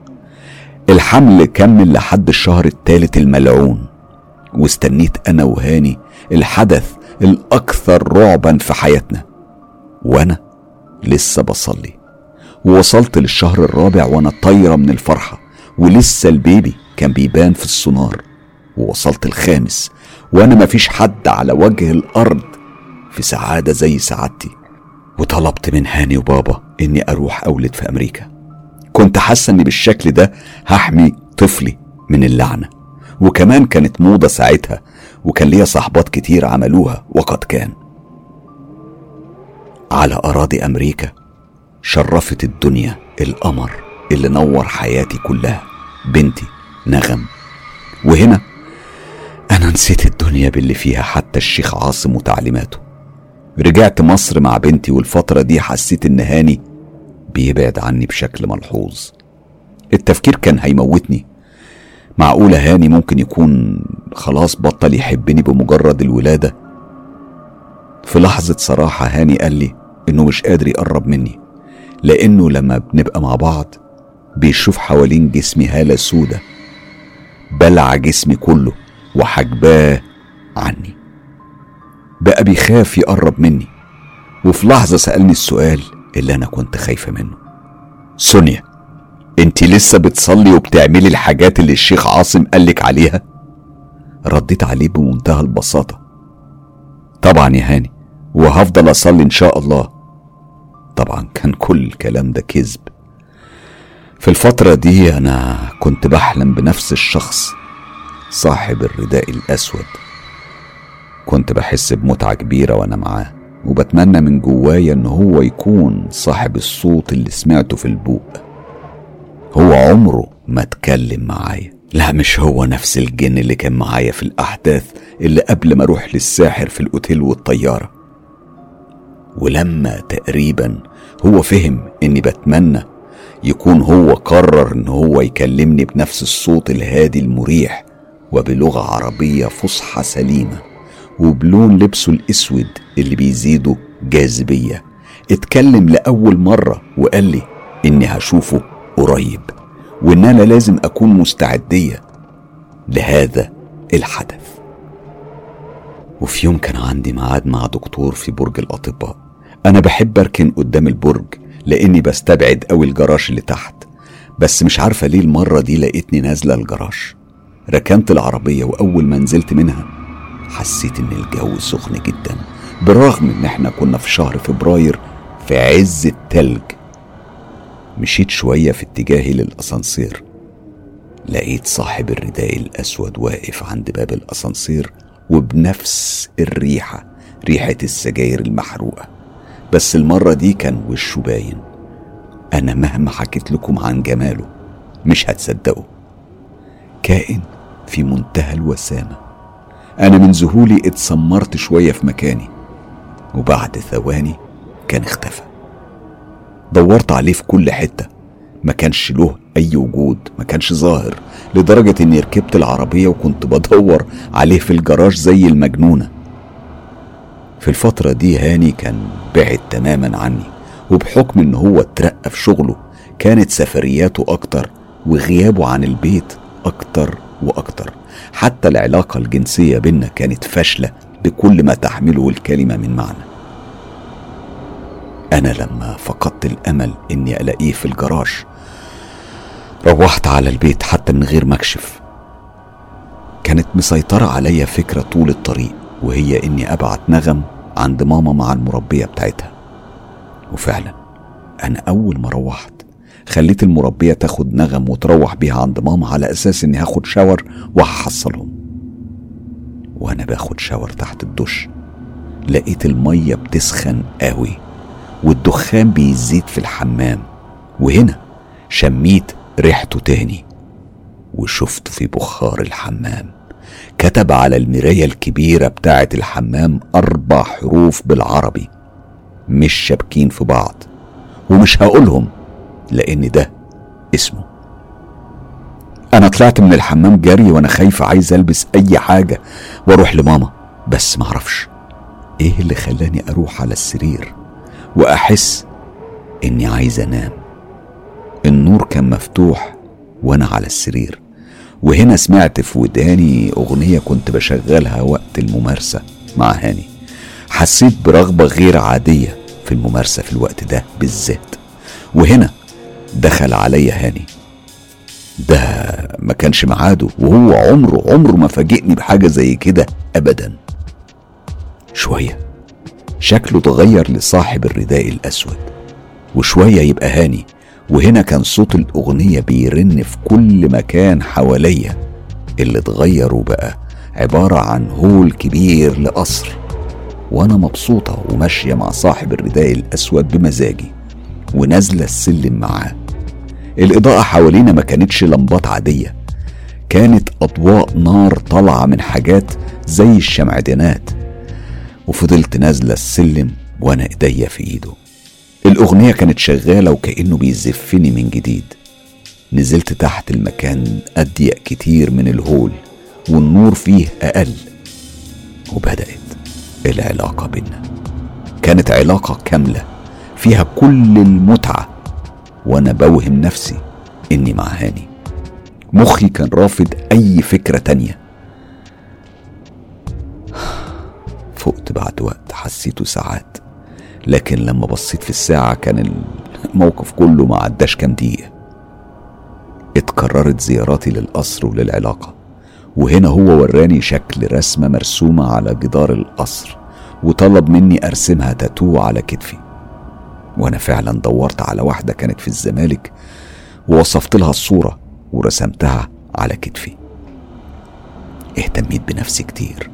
[0.89, 3.87] الحمل كمل لحد الشهر الثالث الملعون.
[4.55, 5.99] واستنيت أنا وهاني
[6.33, 9.25] الحدث الأكثر رعبا في حياتنا.
[10.03, 10.39] وأنا
[11.05, 11.99] لسه بصلي.
[12.65, 15.41] ووصلت للشهر الرابع وأنا طايرة من الفرحة.
[15.79, 18.23] ولسه البيبي كان بيبان في السونار.
[18.77, 19.91] ووصلت الخامس.
[20.33, 22.43] وأنا مفيش حد على وجه الأرض
[23.11, 24.51] في سعادة زي سعادتي.
[25.19, 28.34] وطلبت من هاني وبابا إني أروح أولد في أمريكا.
[28.97, 30.33] كنت حاسة إني بالشكل ده
[30.67, 31.79] هحمي طفلي
[32.11, 32.71] من اللعنة.
[33.21, 34.81] وكمان كانت موضة ساعتها
[35.25, 37.73] وكان ليا صحبات كتير عملوها وقد كان.
[39.93, 41.13] على أراضي أمريكا
[41.83, 43.71] شرفت الدنيا القمر
[44.13, 45.63] اللي نور حياتي كلها
[46.15, 46.47] بنتي
[46.87, 47.25] نغم.
[48.05, 48.41] وهنا
[49.51, 52.79] أنا نسيت الدنيا باللي فيها حتى الشيخ عاصم وتعليماته.
[53.59, 56.61] رجعت مصر مع بنتي والفترة دي حسيت إن هاني
[57.35, 59.11] بيبعد عني بشكل ملحوظ.
[59.93, 61.27] التفكير كان هيموتني.
[62.19, 63.81] معقولة هاني ممكن يكون
[64.15, 66.57] خلاص بطل يحبني بمجرد الولادة؟
[68.05, 69.75] في لحظة صراحة هاني قال لي
[70.09, 71.41] إنه مش قادر يقرب مني
[72.03, 73.75] لأنه لما بنبقى مع بعض
[74.37, 76.41] بيشوف حوالين جسمي هالة سودة
[77.61, 78.73] بلع جسمي كله
[79.17, 80.01] وحجباه
[80.57, 80.97] عني.
[82.21, 83.67] بقى بيخاف يقرب مني.
[84.45, 85.81] وفي لحظة سألني السؤال
[86.17, 87.37] اللي أنا كنت خايفة منه.
[88.17, 88.63] سونيا
[89.39, 93.23] أنت لسه بتصلي وبتعملي الحاجات اللي الشيخ عاصم قالك عليها؟
[94.27, 96.01] رديت عليه بمنتهى البساطة.
[97.23, 97.93] طبعا يا هاني
[98.35, 99.89] وهفضل أصلي إن شاء الله.
[100.97, 102.81] طبعا كان كل الكلام ده كذب.
[104.21, 107.53] في الفترة دي أنا كنت بحلم بنفس الشخص
[108.31, 109.85] صاحب الرداء الأسود.
[111.27, 113.35] كنت بحس بمتعة كبيرة وأنا معاه.
[113.67, 118.33] وبتمنى من جوايا إن هو يكون صاحب الصوت اللي سمعته في البوق.
[119.55, 121.75] هو عمره ما اتكلم معايا.
[121.93, 124.91] لا مش هو نفس الجن اللي كان معايا في الأحداث
[125.21, 127.91] اللي قبل ما أروح للساحر في الأوتيل والطيارة.
[129.39, 130.79] ولما تقريبا
[131.27, 132.83] هو فهم إني بتمنى
[133.45, 137.85] يكون هو قرر إن هو يكلمني بنفس الصوت الهادي المريح
[138.33, 140.74] وبلغة عربية فصحى سليمة.
[141.19, 142.67] وبلون لبسه الأسود
[142.99, 144.85] اللي بيزيده جاذبية.
[145.31, 147.43] اتكلم لأول مرة وقال لي
[147.85, 148.63] إني هشوفه
[148.97, 149.41] قريب
[150.03, 152.01] وإن أنا لازم أكون مستعدية
[152.89, 153.53] لهذا
[153.95, 154.49] الحدث.
[156.21, 159.17] وفي يوم كان عندي ميعاد مع دكتور في برج الأطباء.
[159.67, 161.25] أنا بحب أركن قدام البرج
[161.67, 163.75] لأني بستبعد أوي الجراج اللي تحت
[164.39, 167.15] بس مش عارفة ليه المرة دي لقيتني نازلة الجراج
[167.75, 169.85] ركنت العربية وأول ما نزلت منها
[170.55, 172.37] حسيت إن الجو سخن جدا
[172.83, 174.99] بالرغم إن إحنا كنا في شهر فبراير
[175.47, 176.61] في عز التلج.
[177.99, 180.23] مشيت شوية في اتجاهي للأسانسير.
[181.29, 184.93] لقيت صاحب الرداء الأسود واقف عند باب الأسانسير
[185.31, 187.07] وبنفس الريحة
[187.49, 189.09] ريحة السجاير المحروقة.
[189.73, 191.59] بس المرة دي كان وشه باين.
[192.53, 194.47] أنا مهما حكيت لكم عن جماله
[195.07, 195.85] مش هتصدقوا
[197.03, 197.41] كائن
[197.87, 199.24] في منتهى الوسامة.
[200.01, 202.49] أنا من ذهولي اتسمرت شوية في مكاني
[203.35, 204.35] وبعد ثواني
[204.89, 205.43] كان اختفى.
[206.73, 208.07] دورت عليه في كل حتة
[208.65, 211.15] ما كانش له أي وجود ما كانش ظاهر
[211.55, 216.11] لدرجة إني ركبت العربية وكنت بدور عليه في الجراج زي المجنونة.
[217.61, 218.95] في الفترة دي هاني كان
[219.35, 220.45] بعد تماما عني
[220.91, 222.77] وبحكم إن هو اترقى في شغله
[223.19, 224.71] كانت سفرياته أكتر
[225.07, 226.33] وغيابه عن البيت
[226.65, 227.93] أكتر وأكتر.
[228.35, 230.91] حتى العلاقة الجنسية بينا كانت فاشلة
[231.25, 233.25] بكل ما تحمله الكلمة من معنى.
[235.33, 238.29] أنا لما فقدت الأمل إني ألاقيه في الجراج
[239.87, 242.01] روحت على البيت حتى من غير ما أكشف
[243.45, 247.43] كانت مسيطرة عليا فكرة طول الطريق وهي إني أبعت نغم
[247.77, 249.51] عند ماما مع المربية بتاعتها.
[250.53, 250.95] وفعلا
[251.65, 252.74] أنا أول ما روحت
[253.29, 257.45] خليت المربية تاخد نغم وتروح بيها عند ماما على أساس إني هاخد شاور
[257.75, 258.55] وهحصلهم.
[260.01, 261.69] وأنا باخد شاور تحت الدش.
[262.49, 264.59] لقيت المية بتسخن قوي
[265.25, 267.19] والدخان بيزيد في الحمام.
[267.81, 268.21] وهنا
[268.69, 270.45] شميت ريحته تاني
[271.35, 273.31] وشفت في بخار الحمام.
[273.99, 278.69] كتب على المراية الكبيرة بتاعة الحمام أربع حروف بالعربي
[279.49, 280.75] مش شابكين في بعض
[281.51, 282.29] ومش هقولهم.
[282.91, 283.51] لأن ده
[284.15, 284.45] اسمه.
[286.15, 289.41] أنا طلعت من الحمام جري وأنا خايف عايز ألبس أي حاجة
[289.87, 290.51] وأروح لماما
[290.89, 291.69] بس معرفش
[292.41, 294.35] إيه اللي خلاني أروح على السرير
[294.97, 295.65] وأحس
[296.45, 297.31] إني عايز أنام.
[298.47, 299.75] النور كان مفتوح
[300.23, 301.21] وأنا على السرير
[301.83, 306.01] وهنا سمعت في وداني أغنية كنت بشغلها وقت الممارسة
[306.37, 306.85] مع هاني.
[307.51, 311.55] حسيت برغبة غير عادية في الممارسة في الوقت ده بالذات.
[312.15, 312.51] وهنا
[313.15, 314.27] دخل عليا هاني.
[315.49, 315.59] ده
[316.19, 319.87] ما كانش ميعاده وهو عمره عمره ما فاجئني بحاجة زي كده
[320.17, 320.53] أبدا.
[321.95, 322.39] شوية.
[323.21, 325.57] شكله اتغير لصاحب الرداء الأسود.
[326.35, 327.47] وشوية يبقى هاني.
[327.91, 331.97] وهنا كان صوت الأغنية بيرن في كل مكان حواليا.
[332.61, 333.79] اللي اتغير وبقى
[334.15, 336.47] عبارة عن هول كبير لقصر.
[337.33, 340.93] وأنا مبسوطة وماشية مع صاحب الرداء الأسود بمزاجي.
[341.55, 342.95] ونازلة السلم معاه.
[343.79, 346.15] الإضاءة حوالينا ما كانتش لمبات عادية.
[346.89, 349.53] كانت أضواء نار طالعة من حاجات
[349.87, 351.11] زي الشمعدانات.
[352.07, 353.51] وفضلت نازلة السلم
[353.81, 354.93] وأنا إيديا في إيده.
[355.67, 358.65] الأغنية كانت شغالة وكأنه بيزفني من جديد.
[359.53, 362.73] نزلت تحت المكان أضيق كتير من الهول
[363.31, 364.53] والنور فيه أقل.
[365.73, 366.19] وبدأت
[366.87, 367.83] العلاقة بينا.
[368.63, 369.94] كانت علاقة كاملة.
[370.45, 371.89] فيها كل المتعة.
[372.67, 373.77] وأنا بوهم نفسي
[374.33, 375.09] إني مع هاني
[375.93, 378.19] مخي كان رافض أي فكرة تانية.
[381.57, 383.59] فقت بعد وقت حسيته ساعات.
[384.27, 386.13] لكن لما بصيت في الساعة كان
[386.75, 388.51] الموقف كله ما عداش كام دقيقة.
[389.97, 392.35] اتكررت زياراتي للقصر وللعلاقة.
[392.97, 396.77] وهنا هو وراني شكل رسمة مرسومة على جدار القصر.
[397.23, 399.64] وطلب مني أرسمها تاتو على كتفي.
[400.59, 403.13] وأنا فعلا دورت على واحدة كانت في الزمالك
[403.89, 404.99] ووصفت لها الصورة
[405.33, 406.97] ورسمتها على كتفي.
[408.59, 409.91] اهتميت بنفسي كتير.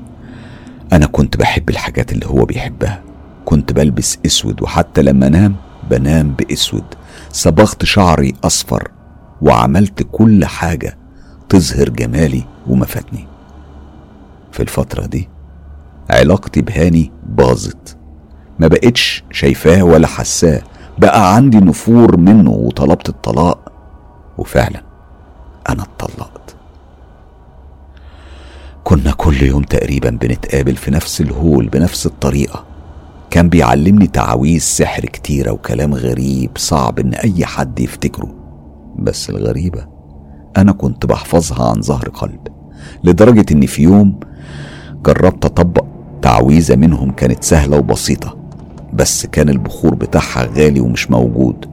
[0.93, 3.03] أنا كنت بحب الحاجات اللي هو بيحبها.
[3.45, 5.57] كنت بلبس أسود وحتى لما أنام
[5.91, 6.85] بنام بأسود.
[7.33, 8.91] صبغت شعري أصفر
[9.43, 10.99] وعملت كل حاجة
[11.49, 13.27] تظهر جمالي ومفاتني.
[14.53, 15.29] في الفترة دي
[16.11, 17.97] علاقتي بهاني باظت.
[18.61, 20.63] ما بقتش شايفاه ولا حساه.
[20.99, 23.73] بقى عندي نفور منه وطلبت الطلاق.
[24.39, 24.83] وفعلا
[25.69, 26.57] أنا اتطلقت.
[28.85, 32.65] كنا كل يوم تقريبا بنتقابل في نفس الهول بنفس الطريقة.
[33.31, 38.35] كان بيعلمني تعاويذ سحر كتيرة وكلام غريب صعب إن أي حد يفتكره.
[38.99, 39.87] بس الغريبة
[40.57, 42.49] أنا كنت بحفظها عن ظهر قلب
[43.05, 44.21] لدرجة إن في يوم
[45.07, 45.85] جربت أطبق
[46.23, 48.39] تعويذة منهم كانت سهلة وبسيطة.
[48.93, 51.70] بس كان البخور بتاعها غالي ومش موجود.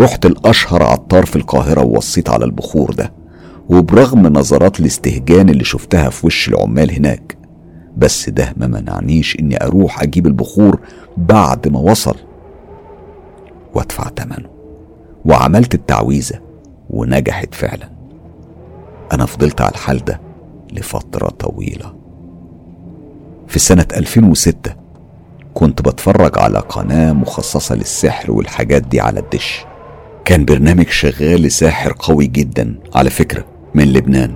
[0.00, 3.12] رحت الأشهر عطار في القاهرة ووصيت على البخور ده
[3.68, 7.36] وبرغم نظرات الاستهجان اللي شفتها في وش العمال هناك
[7.96, 10.80] بس ده ما منعنيش إني أروح أجيب البخور
[11.16, 12.16] بعد ما وصل.
[13.74, 14.48] وأدفع ثمنه
[15.24, 16.40] وعملت التعويذة
[16.90, 17.88] ونجحت فعلا.
[19.12, 20.20] أنا فضلت على الحال ده
[20.72, 21.94] لفترة طويلة.
[23.48, 24.83] في سنة 2006
[25.54, 29.64] كنت بتفرج على قناة مخصصة للسحر والحاجات دي على الدش.
[30.24, 33.44] كان برنامج شغال لساحر قوي جدا على فكرة
[33.74, 34.34] من لبنان.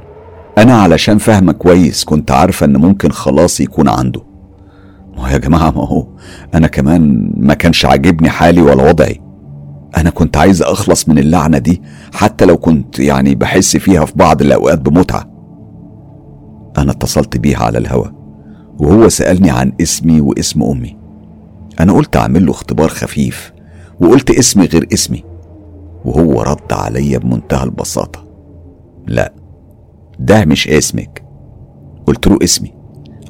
[0.58, 4.20] أنا علشان فاهمة كويس كنت عارفة إن ممكن خلاص يكون عنده.
[5.16, 6.06] ما يا جماعة ما هو
[6.54, 9.20] أنا كمان ما كانش عاجبني حالي ولا وضعي.
[9.96, 11.82] أنا كنت عايز أخلص من اللعنة دي
[12.14, 15.30] حتى لو كنت يعني بحس فيها في بعض الأوقات بمتعة.
[16.78, 18.06] أنا اتصلت بيه على الهوا
[18.78, 20.97] وهو سألني عن اسمي واسم أمي.
[21.80, 23.52] أنا قلت أعمل له اختبار خفيف
[24.00, 25.24] وقلت اسمي غير اسمي
[26.04, 28.24] وهو رد عليا بمنتهى البساطة.
[29.06, 29.32] لا
[30.18, 31.24] ده مش اسمك.
[32.06, 32.74] قلت له اسمي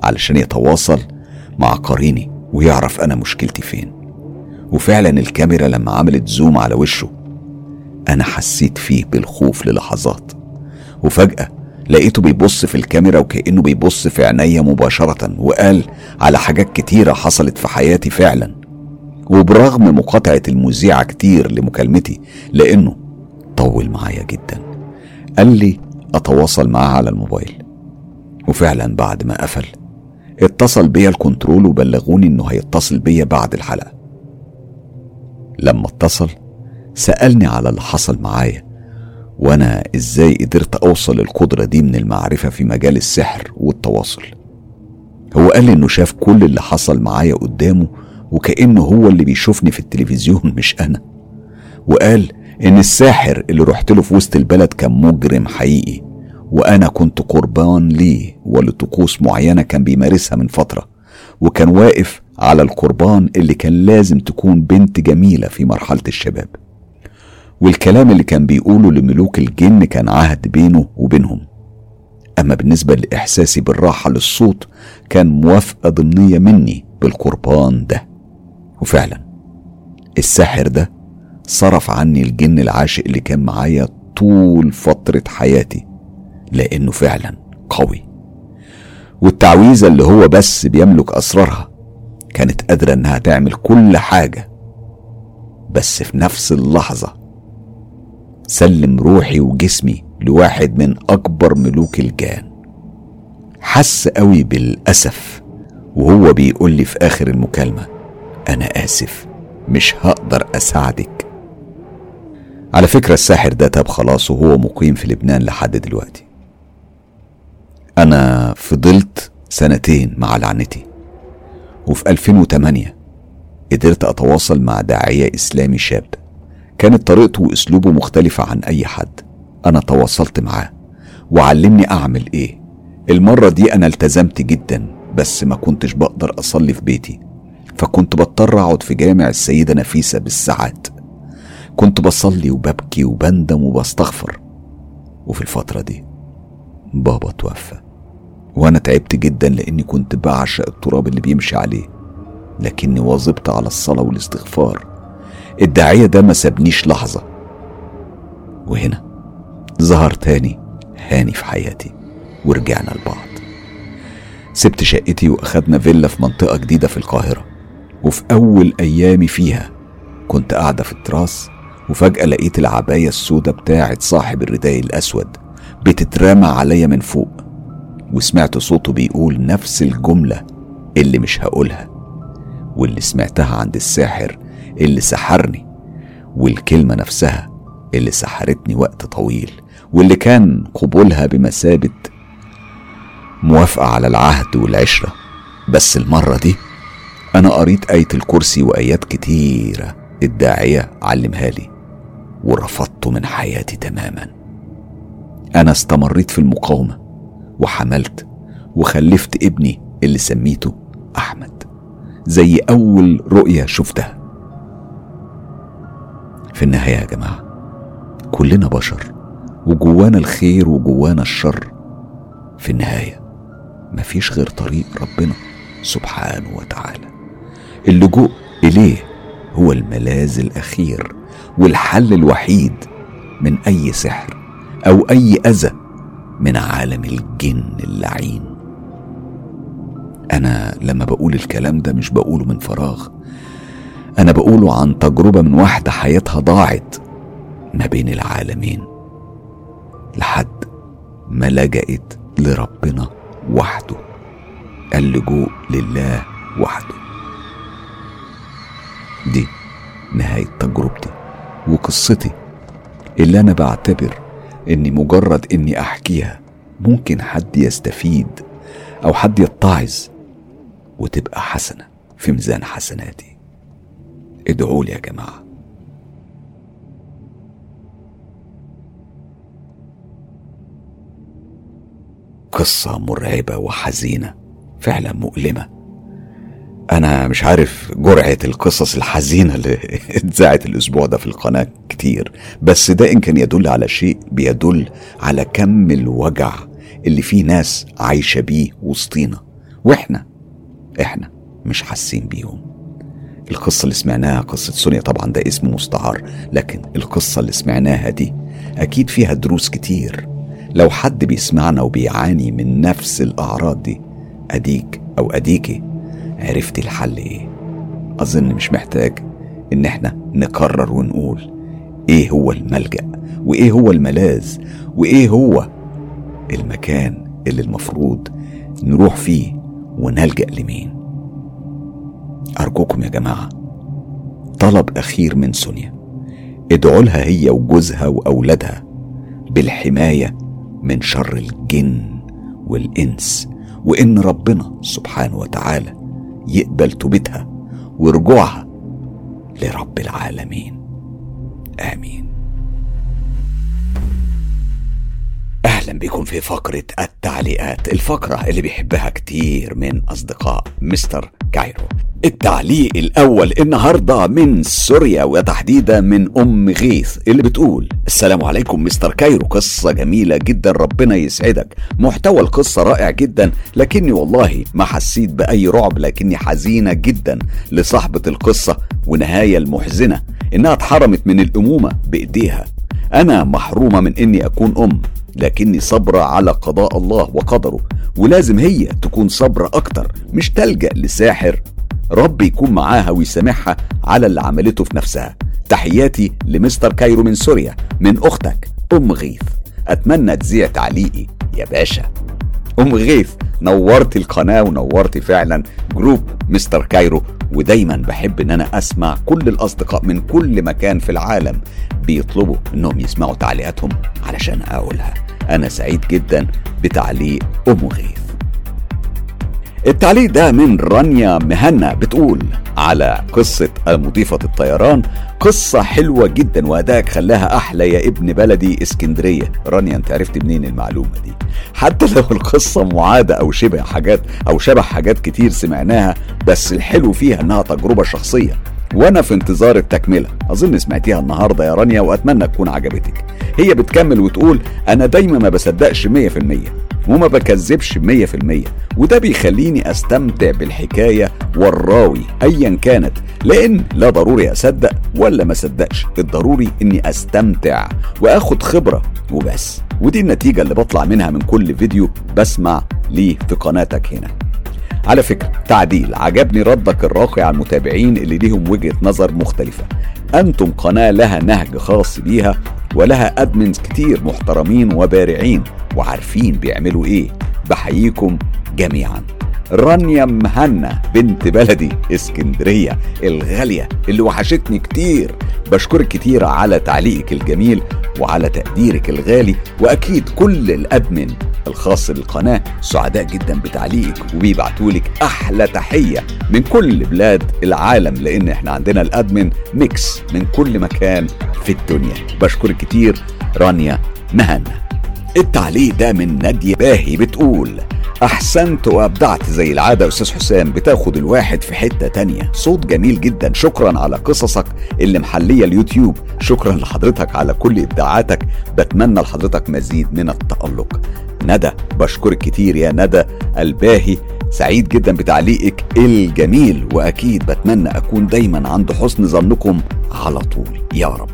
[0.03, 1.01] علشان يتواصل
[1.59, 3.93] مع قريني ويعرف أنا مشكلتي فين.
[4.73, 7.11] وفعلا الكاميرا لما عملت زوم على وشه
[8.09, 10.33] أنا حسيت فيه بالخوف للحظات.
[11.03, 11.49] وفجأة
[11.89, 15.85] لقيته بيبص في الكاميرا وكأنه بيبص في عينيا مباشرة وقال
[16.21, 18.55] على حاجات كتيرة حصلت في حياتي فعلا.
[19.31, 22.21] وبرغم مقاطعة المذيعة كتير لمكالمتي
[22.53, 22.97] لأنه
[23.57, 24.63] طول معايا جدا.
[25.39, 25.81] قال لي
[26.15, 27.63] أتواصل معاه على الموبايل.
[28.49, 29.67] وفعلا بعد ما قفل
[30.41, 33.93] اتصل بيا الكنترول وبلغوني إنه هيتصل بيا بعد الحلقة.
[35.59, 36.31] لما اتصل
[36.95, 38.68] سألني على اللي حصل معايا.
[39.39, 44.23] وأنا إزاي قدرت اوصل القدرة دي من المعرفة في مجال السحر والتواصل؟
[45.37, 47.89] هو قال لي انه شاف كل اللي حصل معايا قدامه
[48.31, 51.01] وكأنه هو اللي بيشوفني في التلفزيون مش أنا.
[51.87, 52.33] وقال
[52.65, 56.03] ان الساحر اللي رحت له في وسط البلد كان مجرم حقيقي
[56.51, 60.89] وأنا كنت قربان ليه ولطقوس معينة كان بيمارسها من فترة
[61.41, 66.49] وكان واقف على القربان اللي كان لازم تكون بنت جميلة في مرحلة الشباب.
[67.61, 71.41] والكلام اللي كان بيقوله لملوك الجن كان عهد بينه وبينهم.
[72.39, 74.69] أما بالنسبة لإحساسي بالراحة للصوت
[75.11, 78.09] كان موافقة ضمنية مني بالقربان ده.
[78.81, 79.21] وفعلا
[80.19, 80.91] الساحر ده
[81.47, 85.87] صرف عني الجن العاشق اللي كان معايا طول فترة حياتي
[86.53, 87.37] لأنه فعلا
[87.71, 88.05] قوي.
[89.23, 91.69] والتعويذة اللي هو بس بيملك أسرارها
[92.35, 94.49] كانت قادرة إنها تعمل كل حاجة
[95.71, 97.18] بس في نفس اللحظة
[98.51, 102.51] سلم روحي وجسمي لواحد من أكبر ملوك الجان.
[103.61, 105.43] حس قوي بالأسف
[105.97, 107.87] وهو بيقول لي في آخر المكالمة
[108.49, 109.27] أنا آسف
[109.69, 111.27] مش هقدر أساعدك.
[112.75, 116.25] على فكرة الساحر ده تاب خلاص وهو مقيم في لبنان لحد دلوقتي.
[117.99, 120.87] أنا فضلت سنتين مع لعنتي
[121.87, 122.97] وفي 2008
[123.73, 126.05] قدرت أتواصل مع داعية إسلامي شاب
[126.79, 129.21] كانت طريقته وأسلوبه مختلفة عن أي حد.
[129.67, 130.71] أنا تواصلت معاه.
[131.31, 132.61] وعلمني أعمل إيه.
[133.11, 137.21] المرة دي أنا التزمت جدا بس ما كنتش بقدر أصلي في بيتي.
[137.77, 140.87] فكنت بضطر أقعد في جامع السيدة نفيسة بالساعات.
[141.77, 144.41] كنت بصلي وببكي وبندم وبستغفر.
[145.27, 146.05] وفي الفترة دي
[146.95, 147.81] بابا توفى.
[148.57, 151.85] وأنا تعبت جدا لأني كنت بعشق التراب اللي بيمشي عليه.
[152.61, 154.98] لكني واظبت على الصلاة والاستغفار.
[155.63, 157.23] الداعية ده ما سابنيش لحظة.
[158.67, 159.03] وهنا
[159.83, 160.59] ظهر تاني
[161.09, 161.93] هاني في حياتي
[162.45, 163.29] ورجعنا لبعض.
[164.53, 167.45] سبت شقتي وأخدنا فيلا في منطقة جديدة في القاهرة.
[168.03, 169.71] وفي أول أيامي فيها
[170.29, 171.49] كنت قاعدة في التراس
[171.91, 175.37] وفجأة لقيت العباية السوداء بتاعت صاحب الرداء الأسود
[175.87, 177.29] بتترمى عليا من فوق.
[178.13, 180.43] وسمعت صوته بيقول نفس الجملة
[180.97, 181.89] اللي مش هقولها
[182.77, 184.39] واللي سمعتها عند الساحر
[184.81, 185.67] اللي سحرني
[186.37, 187.49] والكلمة نفسها
[187.95, 189.51] اللي سحرتني وقت طويل
[189.93, 191.91] واللي كان قبولها بمثابة
[193.43, 195.13] موافقة على العهد والعشرة.
[195.69, 196.55] بس المرة دي
[197.35, 201.71] أنا قريت آية الكرسي وآيات كتيرة الداعية علمها لي
[202.45, 204.31] ورفضته من حياتي تماما.
[205.57, 206.99] أنا استمريت في المقاومة
[207.59, 208.27] وحملت
[208.75, 210.75] وخلفت ابني اللي سميته
[211.17, 211.63] أحمد
[212.27, 214.18] زي أول رؤية شفتها.
[216.59, 217.45] في النهاية يا جماعة
[218.31, 219.13] كلنا بشر
[219.67, 221.73] وجوانا الخير وجوانا الشر
[222.59, 223.21] في النهاية.
[223.93, 225.33] مفيش غير طريق ربنا
[225.83, 227.07] سبحانه وتعالى.
[227.89, 228.31] اللجوء
[228.65, 228.97] إليه
[229.55, 231.13] هو الملاذ الأخير
[231.59, 232.73] والحل الوحيد
[233.41, 234.37] من أي سحر
[234.87, 235.71] أو أي أذى
[236.41, 238.43] من عالم الجن اللعين.
[240.33, 243.09] أنا لما بقول الكلام ده مش بقوله من فراغ
[244.19, 246.97] أنا بقوله عن تجربة من واحدة حياتها ضاعت
[247.75, 248.85] ما بين العالمين
[250.17, 250.65] لحد
[251.29, 253.09] ما لجأت لربنا
[253.51, 253.97] وحده.
[254.95, 256.23] اللجوء لله
[256.61, 256.95] وحده.
[259.33, 259.47] دي
[260.15, 261.11] نهاية تجربتي
[261.69, 262.31] وقصتي.
[263.21, 264.19] اللي أنا بعتبر
[264.69, 266.41] إني مجرد إني أحكيها
[266.81, 268.27] ممكن حد يستفيد
[269.05, 269.95] أو حد يتعظ
[270.99, 273.28] وتبقى حسنة في ميزان حسناتي.
[274.51, 275.45] ادعوا لي يا جماعة.
[282.53, 284.35] قصة مرعبة وحزينة
[284.81, 285.69] فعلا مؤلمة.
[286.93, 289.75] أنا مش عارف جرعة القصص الحزينة اللي
[290.17, 292.33] اتذاعت الأسبوع ده في القناة كتير
[292.63, 294.89] بس ده ان كان يدل على شيء بيدل
[295.21, 296.55] على كم الوجع
[297.07, 299.41] اللي فيه ناس عايشة بيه وسطينا.
[299.85, 300.27] وإحنا
[301.01, 301.31] إحنا
[301.67, 302.68] مش حاسين بيهم.
[303.51, 306.23] القصة اللي سمعناها قصة سونيا طبعا ده اسم مستعار
[306.53, 308.35] لكن القصة اللي سمعناها دي
[308.79, 310.29] أكيد فيها دروس كتير.
[310.75, 314.01] لو حد بيسمعنا وبيعاني من نفس الأعراض دي
[314.51, 315.83] أديك أو أديكي
[316.39, 317.49] عرفتي الحل إيه؟
[318.21, 319.19] أظن مش محتاج
[319.73, 321.51] إن إحنا نكرر ونقول
[322.09, 323.09] إيه هو الملجأ
[323.45, 324.57] وإيه هو الملاذ
[324.97, 325.69] وإيه هو
[326.55, 328.29] المكان اللي المفروض
[328.83, 329.53] نروح فيه
[329.99, 330.98] ونلجأ لمين.
[332.61, 333.49] أرجوكم يا جماعة
[334.59, 335.95] طلب أخير من سونيا.
[336.73, 338.85] ادعوا لها هي وجوزها وأولادها
[339.51, 340.39] بالحماية
[340.83, 342.21] من شر الجن
[342.67, 343.49] والإنس
[343.85, 345.93] وإن ربنا سبحانه وتعالى
[346.49, 347.49] يقبل توبتها
[347.99, 348.67] ورجوعها
[349.63, 350.81] لرب العالمين.
[351.95, 352.28] آمين.
[355.89, 361.85] أهلا بكم في فقرة التعليقات الفقرة اللي بيحبها كتير من أصدقاء مستر كايرو.
[362.25, 369.47] التعليق الأول النهاردة من سوريا وتحديدا من أم غيث اللي بتقول السلام عليكم مستر كايرو
[369.47, 371.75] قصة جميلة جدا ربنا يسعدك.
[371.99, 377.39] محتوى القصة رائع جدا لكني والله ما حسيت بأي رعب لكني حزينة جدا
[377.73, 378.77] لصاحبة القصة
[379.07, 380.23] ونهاية المحزنة.
[380.55, 382.65] إنها اتحرمت من الأمومة بإيديها.
[383.15, 385.01] أنا محرومة من إني أكون أم.
[385.39, 387.81] لكني صبرة على قضاء الله وقدره.
[388.17, 391.61] ولازم هي تكون صبرة أكتر مش تلجأ لساحر.
[392.11, 395.37] ربي يكون معاها ويسامحها على اللي عملته في نفسها.
[395.69, 399.43] تحياتي لمستر كايرو من سوريا من أختك أم غيث.
[399.89, 401.27] أتمنى تذيع تعليقي
[401.57, 402.03] يا باشا.
[402.79, 403.31] أم غيث
[403.63, 405.63] نورت القناة ونورت فعلا
[405.95, 407.23] group مستر كايرو
[407.53, 411.61] ودايما بحب إن أنا أسمع كل الأصدقاء من كل مكان في العالم
[412.05, 413.89] بيطلبوا إنهم يسمعوا تعليقاتهم
[414.27, 415.15] علشان أقولها.
[415.51, 416.47] أنا سعيد جدا
[416.83, 418.19] بتعليق أم غيث.
[419.87, 422.45] التعليق ده من رانيا مهنا بتقول
[422.77, 425.03] على قصة مضيفة الطيران
[425.41, 429.53] قصة حلوة جدا وأدائك خلاها أحلى يا ابن بلدي إسكندرية.
[429.67, 431.33] رانيا أنت عرفت منين المعلومة دي؟
[431.75, 436.15] حتى لو القصة معادة أو شبه حاجات أو شبه حاجات كتير سمعناها
[436.47, 438.57] بس الحلو فيها إنها تجربة شخصية.
[438.95, 440.29] وأنا في انتظار التكملة.
[440.51, 443.25] أظن سمعتيها النهارده يا رانيا وأتمنى تكون عجبتك.
[443.59, 446.09] هي بتكمل وتقول أنا دايما ما بصدقش 100%
[447.09, 448.65] وما بكذبش 100%
[448.97, 453.13] وده بيخليني أستمتع بالحكاية والراوي ايا كانت
[453.45, 457.89] لأن لا ضروري أصدق ولا ما صدقش الضروري إني أستمتع
[458.21, 459.81] وأخد خبرة وبس.
[460.01, 464.29] ودي النتيجة اللي بطلع منها من كل فيديو بسمع ليه في قناتك هنا.
[465.09, 469.85] على فكرة تعديل عجبني ردك الراقي على المتابعين اللي ليهم وجهة نظر مختلفة.
[470.35, 472.59] أنتم قناة لها نهج خاص بيها
[472.95, 475.65] ولها أدمنز كتير محترمين وبارعين
[475.97, 477.29] وعارفين بيعملوا إيه.
[477.71, 478.39] بحييكم
[478.77, 479.23] جميعا.
[479.73, 485.35] رانيا مهنا بنت بلدي اسكندرية الغالية اللي وحشتني كتير.
[485.73, 487.83] بشكرك كتير على تعليقك الجميل
[488.21, 491.27] وعلى تقديرك الغالي وأكيد كل ال admin
[491.67, 499.01] الخاص بالقناة سعداء جدا بتعليقك وبيبعتولك أحلى تحية من كل بلاد العالم لأن إحنا عندنا
[499.03, 501.27] ال admin mix من كل مكان
[501.65, 502.15] في الدنيا.
[502.41, 503.19] بشكرك كتير
[503.57, 503.99] رانيا
[504.35, 504.89] مهنا.
[505.37, 507.81] التعليق ده من نادية باهي بتقول
[508.23, 512.51] أحسنت وأبدعت زي العادة أستاذ حسام بتاخد الواحد في حتة تانية.
[512.53, 513.53] صوت جميل جدا.
[513.55, 514.65] شكرا على قصصك
[515.01, 516.17] اللي محلية اليوتيوب.
[516.41, 518.49] شكرا لحضرتك على كل إبداعاتك.
[518.79, 521.01] بتمنى لحضرتك مزيد من التألق.
[521.45, 523.23] ندى بشكرك كتير يا ندى
[523.59, 524.19] الباهي.
[524.51, 526.89] سعيد جدا بتعليقك الجميل.
[526.93, 529.81] وأكيد بتمنى أكون دايما عند حسن ظنكم
[530.13, 530.81] على طول.
[530.95, 531.31] يا رب.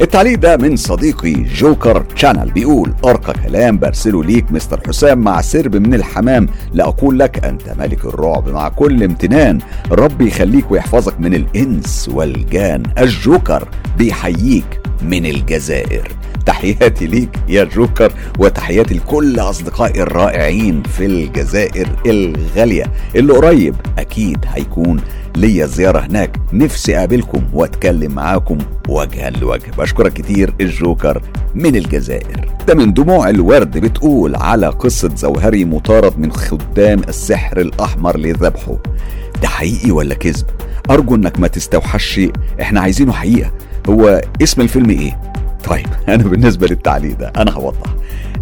[0.00, 5.76] التعليق ده من صديقي جوكر تشانل بيقول أرقى كلام برسله ليك مستر حسام مع سرب
[5.76, 6.48] من الحمام.
[6.72, 9.58] لأقول لك أنت ملك الرعب مع كل امتنان.
[9.90, 12.82] ربي يخليك ويحفظك من الإنس والجان.
[12.98, 13.68] الجوكر
[13.98, 16.08] بيحييك من الجزائر.
[16.46, 22.92] تحياتي ليك يا جوكر وتحياتي لكل أصدقائي الرائعين في الجزائر الغالية.
[23.16, 25.00] اللي قريب أكيد هيكون
[25.36, 26.36] ليا زيارة هناك.
[26.52, 29.70] نفسي أقابلكم وأتكلم معاكم وجها لوجه.
[29.78, 31.22] بشكرك كتير الجوكر
[31.54, 32.48] من الجزائر.
[32.68, 38.76] ده من دموع الورد بتقول على قصة زوهري مطارد من خدام السحر الأحمر لذبحه.
[39.42, 40.46] ده حقيقي ولا كذب؟
[40.90, 42.20] أرجو إنك ما تستوحش
[42.60, 43.52] إحنا عايزينه حقيقة.
[43.88, 45.20] هو اسم الفيلم إيه؟
[45.64, 47.94] طيب أنا بالنسبة للتعليق ده أنا هوضح.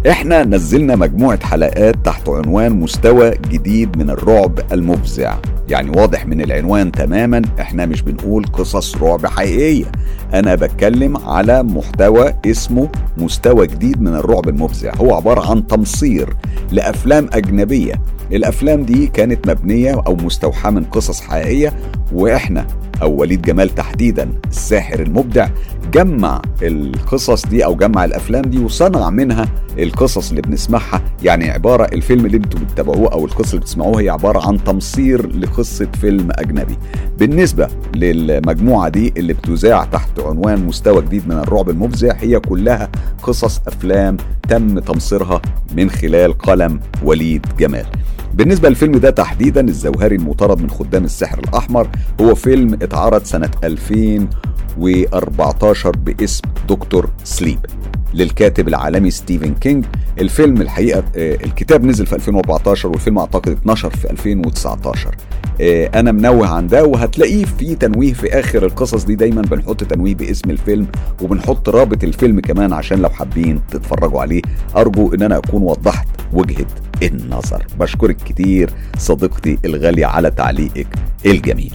[0.09, 5.35] إحنا نزلنا مجموعة حلقات تحت عنوان مستوى جديد من الرعب المفزع.
[5.69, 9.85] يعني واضح من العنوان تماما إحنا مش بنقول قصص رعب حقيقية.
[10.33, 14.91] أنا بتكلم على محتوى اسمه مستوى جديد من الرعب المفزع.
[14.95, 16.35] هو عبارة عن تمصير
[16.71, 17.93] لأفلام أجنبية.
[18.31, 21.73] الأفلام دي كانت مبنية أو مستوحاة من قصص حقيقية
[22.13, 22.67] وإحنا
[23.01, 25.47] أو وليد جمال تحديدا الساحر المبدع
[25.93, 29.47] جمع القصص دي أو جمع الأفلام دي وصنع منها
[29.79, 31.01] القصص اللي بنسمعها.
[31.23, 35.87] يعني عبارة الفيلم اللي أنتم بتتابعوه أو القصة اللي بتسمعوها هي عبارة عن تمصير لقصة
[36.01, 36.77] فيلم أجنبي.
[37.19, 42.89] بالنسبة للمجموعة دي اللي بتذاع تحت عنوان مستوى جديد من الرعب المفزع هي كلها
[43.23, 44.17] قصص أفلام
[44.49, 45.41] تم تمصيرها
[45.75, 47.85] من خلال قلم وليد جمال.
[48.33, 51.87] بالنسبة للفيلم ده تحديدا الزوهري المطارد من خدام السحر الأحمر
[52.21, 57.59] هو فيلم اتعرض سنة 2014 باسم Doctor Sleep
[58.13, 59.85] للكاتب العالمي ستيفن كينج.
[60.19, 65.15] الفيلم الحقيقة آه، الكتاب نزل في 2014 والفيلم أعتقد اتنشر في 2019
[65.61, 69.15] آه، أنا منوه عن ده وهتلاقيه في تنويه في آخر القصص دي.
[69.15, 70.87] دايما بنحط تنويه باسم الفيلم
[71.21, 74.41] وبنحط رابط الفيلم كمان عشان لو حابين تتفرجوا عليه
[74.77, 76.65] أرجو إن أنا أكون وضحت وجهة
[77.03, 77.65] النظر.
[77.79, 80.87] بشكرك كتير صديقتي الغالية على تعليقك
[81.25, 81.73] الجميل.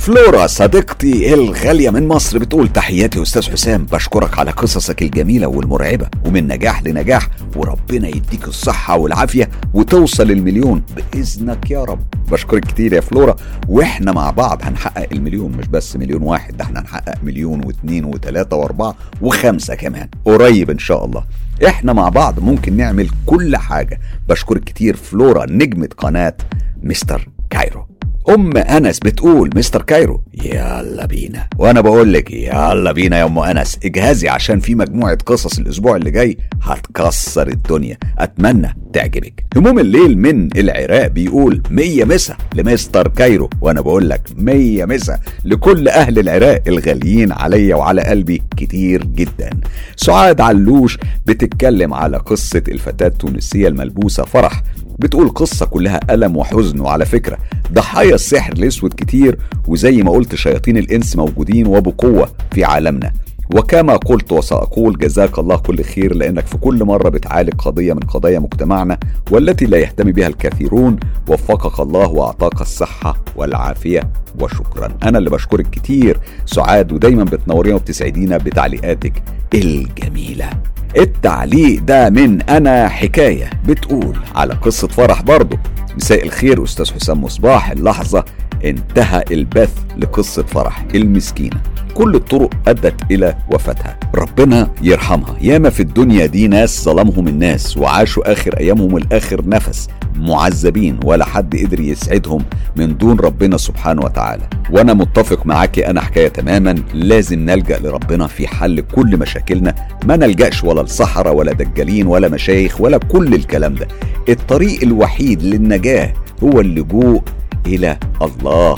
[0.00, 6.46] فلورا صديقتي الغالية من مصر بتقول تحياتي أستاذ حسام بشكرك على قصصك الجميلة والمرعبة ومن
[6.48, 12.00] نجاح لنجاح وربنا يديك الصحة والعافية وتوصل المليون بإذنك يا رب.
[12.32, 13.36] بشكرك كتير يا فلورا
[13.68, 18.56] وإحنا مع بعض هنحقق المليون مش بس مليون واحد ده إحنا هنحقق مليون واثنين وثلاثة
[18.56, 21.24] وأربعة وخمسة كمان قريب إن شاء الله.
[21.66, 24.00] إحنا مع بعض ممكن نعمل كل حاجة.
[24.28, 26.34] بشكرك كتير فلورا نجمة قناة
[26.82, 27.86] مستر كايرو.
[28.34, 31.46] أم أنس بتقول مستر كايرو يلا بينا.
[31.58, 33.78] وأنا بقول لك يلا بينا يا أم أنس.
[33.84, 37.96] اجهزي عشان في مجموعة قصص الأسبوع اللي جاي هتكسر الدنيا.
[38.18, 39.44] أتمنى تعجبك.
[39.56, 43.50] هموم الليل من العراق بيقول مية مسا لمستر كايرو.
[43.60, 49.50] وأنا بقول لك مية مسا لكل أهل العراق الغاليين عليا وعلى قلبي كتير جدا.
[49.96, 54.62] سعاد علوش بتتكلم على قصة الفتاة التونسية الملبوسة فرح
[55.00, 57.38] بتقول قصة كلها ألم وحزن وعلى فكرة.
[57.72, 59.38] ضحايا السحر الأسود كتير
[59.68, 63.12] وزي ما قلت شياطين الإنس موجودين وبقوة في عالمنا.
[63.54, 68.38] وكما قلت وسأقول جزاك الله كل خير لأنك في كل مرة بتعالج قضية من قضايا
[68.38, 68.98] مجتمعنا
[69.30, 70.96] والتي لا يهتم بها الكثيرون
[71.28, 74.88] وفقك الله وأعطاك الصحة والعافية وشكرا.
[75.02, 76.20] أنا اللي بشكرك كتير.
[76.46, 79.22] سعاد ودايما بتنورينا وبتسعدينا بتعليقاتك
[79.54, 80.50] الجميلة.
[80.96, 84.16] التعليق ده من أنا حكاية بتقول.
[84.34, 85.58] على قصة فرح برضه
[85.96, 87.70] مساء الخير أستاذ حسام مصباح.
[87.70, 88.24] اللحظة
[88.64, 91.60] انتهى البث لقصة فرح المسكينة.
[91.94, 93.96] كل الطرق أدت إلى وفاتها.
[94.14, 95.36] ربنا يرحمها.
[95.40, 99.88] ياما في الدنيا دي ناس ظلمهم الناس وعاشوا آخر أيامهم الآخر نفس.
[100.16, 101.00] معذبين.
[101.04, 102.44] ولا حد قدر يسعدهم
[102.76, 104.42] من دون ربنا سبحانه وتعالى.
[104.70, 106.74] وأنا متفق معاكي أنا حكاية تماما.
[106.94, 109.74] لازم نلجأ لربنا في حل كل مشاكلنا.
[110.04, 113.88] ما نلجأش ولا لصحراء ولا دجالين ولا مشايخ ولا كل الكلام ده.
[114.28, 116.12] الطريق الوحيد للنجاة
[116.44, 117.22] هو اللجوء
[117.66, 118.76] إلى الله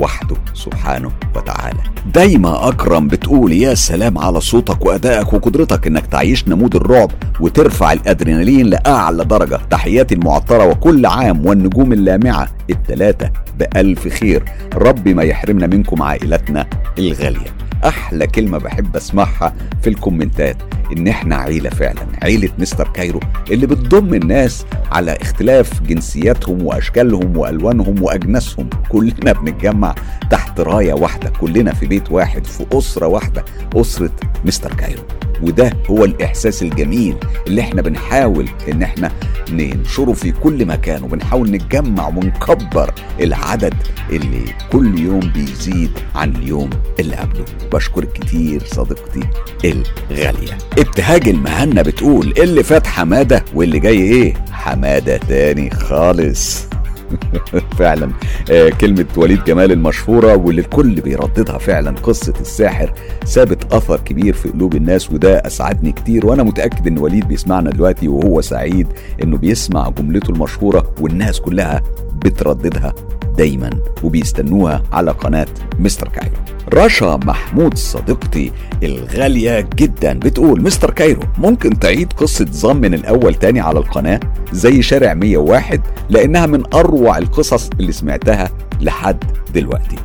[0.00, 1.78] وحده سبحانه وتعالى.
[2.14, 8.66] دايما أكرم بتقول يا سلام على صوتك وأدائك وقدرتك إنك تعيشنا مود الرعب وترفع الأدرينالين
[8.66, 9.60] لأعلى درجة.
[9.70, 12.48] تحياتي المعطرة وكل عام والنجوم اللامعة.
[12.70, 14.44] الثلاثه بألف خير.
[14.74, 16.66] ربي ما يحرمنا منكم عائلتنا
[16.98, 17.69] الغالية.
[17.84, 20.56] أحلى كلمة بحب أسمعها في الكومنتات
[20.96, 23.20] إن إحنا عيلة فعلا عيلة مستر كايرو
[23.50, 28.70] اللي بتضم الناس على اختلاف جنسياتهم وأشكالهم وألوانهم وأجناسهم.
[28.88, 29.94] كلنا بنتجمع
[30.30, 33.44] تحت راية واحدة كلنا في بيت واحد في أسرة واحدة
[33.76, 34.10] أسرة
[34.44, 35.02] مستر كايرو.
[35.42, 37.16] وده هو الإحساس الجميل
[37.46, 39.10] اللي إحنا بنحاول إن إحنا
[39.52, 43.74] ننشره في كل مكان وبنحاول نتجمع ونكبر العدد
[44.10, 46.70] اللي كل يوم بيزيد عن اليوم
[47.00, 47.44] اللي قبله.
[47.72, 49.20] بشكرك كتير صديقتي
[49.64, 50.58] الغالية.
[50.78, 56.66] ابتهاج المهنة بتقول اللي فات حمادة واللي جاي إيه؟ حمادة تاني خالص.
[57.78, 58.10] فعلا.
[58.50, 61.90] آه كلمة وليد جمال المشهورة واللي الكل بيرددها فعلا.
[61.90, 62.92] قصة الساحر
[63.24, 66.26] سابت أثر كبير في قلوب الناس وده أسعدني كتير.
[66.26, 68.86] وأنا متأكد إن وليد بيسمعنا دلوقتي وهو سعيد
[69.22, 71.82] إنه بيسمع جملته المشهورة والناس كلها
[72.24, 72.94] بترددها
[73.36, 73.70] دايما
[74.02, 75.46] وبيستنوها على قناة
[75.78, 76.34] مستر كايرو.
[76.74, 78.52] رشا محمود صديقتي
[78.82, 84.20] الغالية جدا بتقول مستر كايرو ممكن تعيد قصة ظام من الأول تاني على القناة
[84.52, 88.50] زي شارع 101 لأنها من أروع القصص اللي سمعتها
[88.80, 89.96] لحد دلوقتي.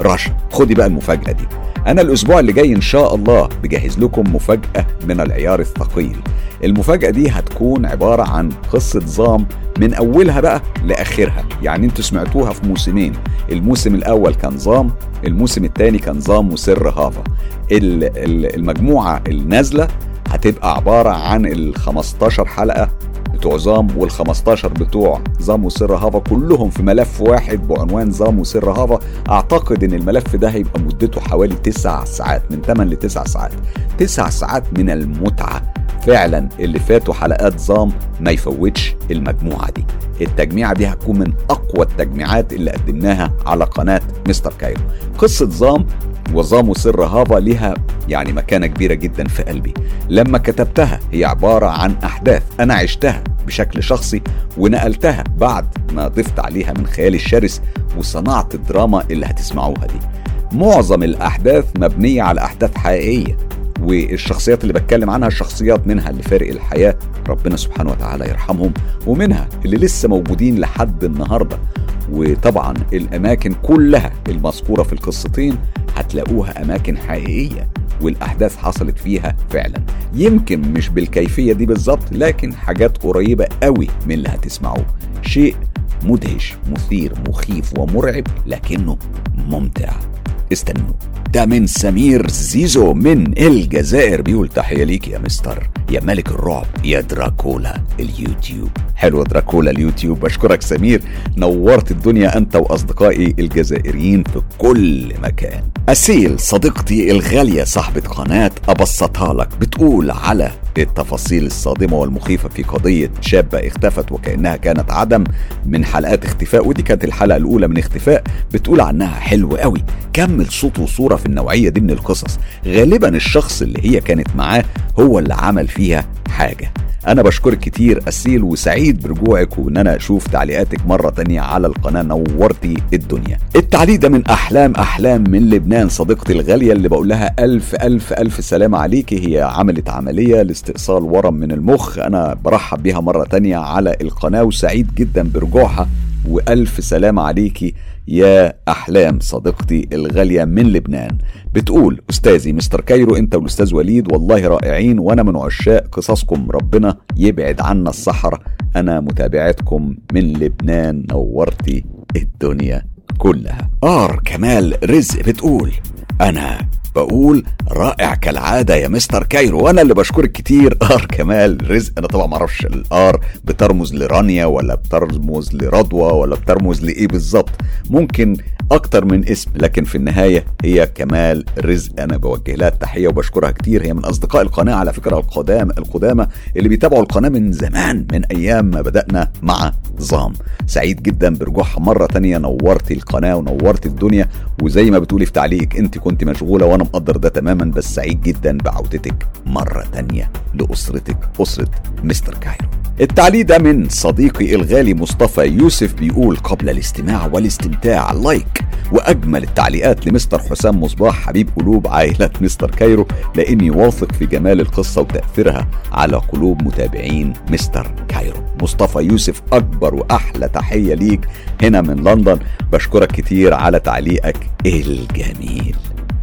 [0.00, 1.44] رشا خدي بقى المفاجأة دي.
[1.86, 6.16] أنا الأسبوع اللي جاي إن شاء الله بجهز لكم مفاجأة من العيار الثقيل.
[6.64, 9.46] المفاجأة دي هتكون عبارة عن قصة ظام
[9.78, 11.44] من أولها بقى لآخرها.
[11.62, 13.12] يعني أنتوا سمعتوها في موسمين.
[13.52, 14.90] الموسم الأول كان ظام
[15.24, 17.24] الموسم الثاني كان ظام وسر هافا.
[17.72, 19.88] المجموعة النازلة
[20.28, 22.90] هتبقى عبارة عن ال 15 حلقة
[23.44, 28.98] بتوع زام وال15 بتوع زام وسر هافا كلهم في ملف واحد بعنوان زام وسر هافا.
[29.30, 33.52] أعتقد إن الملف ده هيبقى مدته حوالي 9 ساعات من 8 ل 9 ساعات.
[33.98, 35.74] 9 ساعات من المتعة.
[36.06, 39.84] فعلا اللي فاتوا حلقات زام ما يفوتش المجموعة دي.
[40.20, 44.80] التجميعة دي هتكون من أقوى التجميعات اللي قدمناها على قناة مستر كايرو.
[45.18, 45.86] قصة زام
[46.34, 47.74] وظام وسر هافا ليها
[48.08, 49.74] يعني مكانة كبيرة جدا في قلبي.
[50.08, 54.22] لما كتبتها هي عبارة عن أحداث أنا عشتها بشكل شخصي
[54.58, 57.62] ونقلتها بعد ما ضفت عليها من خيالي الشرس
[57.98, 60.00] وصنعت الدراما اللي هتسمعوها دي.
[60.52, 63.36] معظم الأحداث مبنية على أحداث حقيقية.
[63.80, 66.96] والشخصيات اللي بتكلم عنها شخصيات منها اللي فارق الحياة
[67.28, 68.72] ربنا سبحانه وتعالى يرحمهم
[69.06, 71.58] ومنها اللي لسه موجودين لحد النهاردة.
[72.12, 75.56] وطبعا الأماكن كلها المذكورة في القصتين
[75.96, 77.68] هتلاقوها أماكن حقيقية
[78.00, 79.82] والأحداث حصلت فيها فعلا.
[80.14, 84.86] يمكن مش بالكيفية دي بالظبط لكن حاجات قريبة قوي من اللي هتسمعوه.
[85.22, 85.56] شيء
[86.04, 88.98] مدهش مثير مخيف ومرعب لكنه
[89.48, 89.92] ممتع.
[90.52, 90.92] استنوا.
[91.32, 94.22] ده من سمير زيزو من الجزائر.
[94.22, 95.70] بيقول تحية ليك يا مستر.
[95.90, 98.70] يا ملك الرعب يا دراكولا اليوتيوب.
[98.94, 100.20] حلو دراكولا اليوتيوب.
[100.20, 101.02] بشكرك سمير.
[101.36, 105.62] نورت الدنيا أنت وأصدقائي الجزائريين في كل مكان.
[105.88, 110.50] أسيل صديقتي الغالية صاحبة قناة أبسطها لك بتقول على
[110.82, 115.24] التفاصيل الصادمة والمخيفة في قضية شابة اختفت وكأنها كانت عدم
[115.66, 118.22] من حلقات اختفاء ودي كانت الحلقة الأولى من اختفاء
[118.52, 119.84] بتقول عنها حلو قوي.
[120.12, 122.38] كمل صوت وصورة في النوعية دي من القصص.
[122.66, 124.64] غالبا الشخص اللي هي كانت معاه
[125.00, 126.72] هو اللي عمل فيها حاجة.
[127.08, 132.76] أنا بشكرك كتير أسيل وسعيد برجوعك وإن أنا أشوف تعليقاتك مرة تانية على القناة نورتي
[132.92, 133.38] الدنيا.
[133.56, 138.44] التعليق ده من أحلام أحلام من لبنان صديقتي الغالية اللي بقول لها ألف ألف ألف
[138.44, 139.28] سلامة عليكي.
[139.28, 141.98] هي عملت عملية لاستئصال ورم من المخ.
[141.98, 145.88] أنا برحب بيها مرة تانية على القناة وسعيد جدا برجوعها.
[146.28, 147.74] وألف سلامة عليكي
[148.08, 151.18] يا أحلام صديقتي الغالية من لبنان.
[151.54, 156.50] بتقول أستاذي مستر كايرو أنت والأستاذ وليد والله رائعين وأنا من عشاق قصصكم.
[156.50, 158.40] ربنا يبعد عنا السحرة
[158.76, 161.84] أنا متابعتكم من لبنان نورتي
[162.16, 162.82] الدنيا
[163.18, 163.70] كلها.
[163.84, 165.72] آر كمال رزق بتقول.
[166.20, 170.76] أنا بقول رائع كالعادة يا مستر كايرو وأنا اللي بشكرك كتير.
[170.92, 171.92] آر كمال رزق.
[171.98, 177.50] أنا طبعا معرفش الآر بترمز لرانيا ولا بترمز لرضوى ولا بترمز لإيه بالظبط.
[177.90, 178.36] ممكن
[178.72, 182.00] أكتر من اسم لكن في النهاية هي كمال رزق.
[182.00, 183.84] أنا بوجه لها التحية وبشكرها كتير.
[183.86, 186.26] هي من أصدقاء القناة على فكرة القدام القدامى
[186.56, 190.32] اللي بيتابعوا القناة من زمان من أيام ما بدأنا مع ظام
[190.66, 192.38] سعيد جدا برجوعها مرة تانية.
[192.38, 194.28] نورتي القناة ونورتي الدنيا.
[194.62, 198.58] وزي ما بتقولي في تعليقك أنت كنت مشغولة وأنا مقدر ده تماما بس سعيد جدا
[198.58, 201.68] بعودتك مرة تانية لأسرتك أسرة
[202.02, 202.68] مستر كايرو.
[203.00, 208.60] التعليق ده من صديقي الغالي مصطفى يوسف بيقول قبل الاستماع والاستمتاع like
[208.92, 215.00] وأجمل التعليقات لمستر حسام مصباح حبيب قلوب عائلة Mister Cairo لأني واثق في جمال القصة
[215.00, 218.36] وتأثيرها على قلوب متابعين Mister Cairo.
[218.62, 221.20] مصطفى يوسف أكبر وأحلى تحية ليك
[221.62, 222.38] هنا من لندن.
[222.72, 224.36] بشكرك كتير على تعليقك
[224.66, 225.76] الجميل.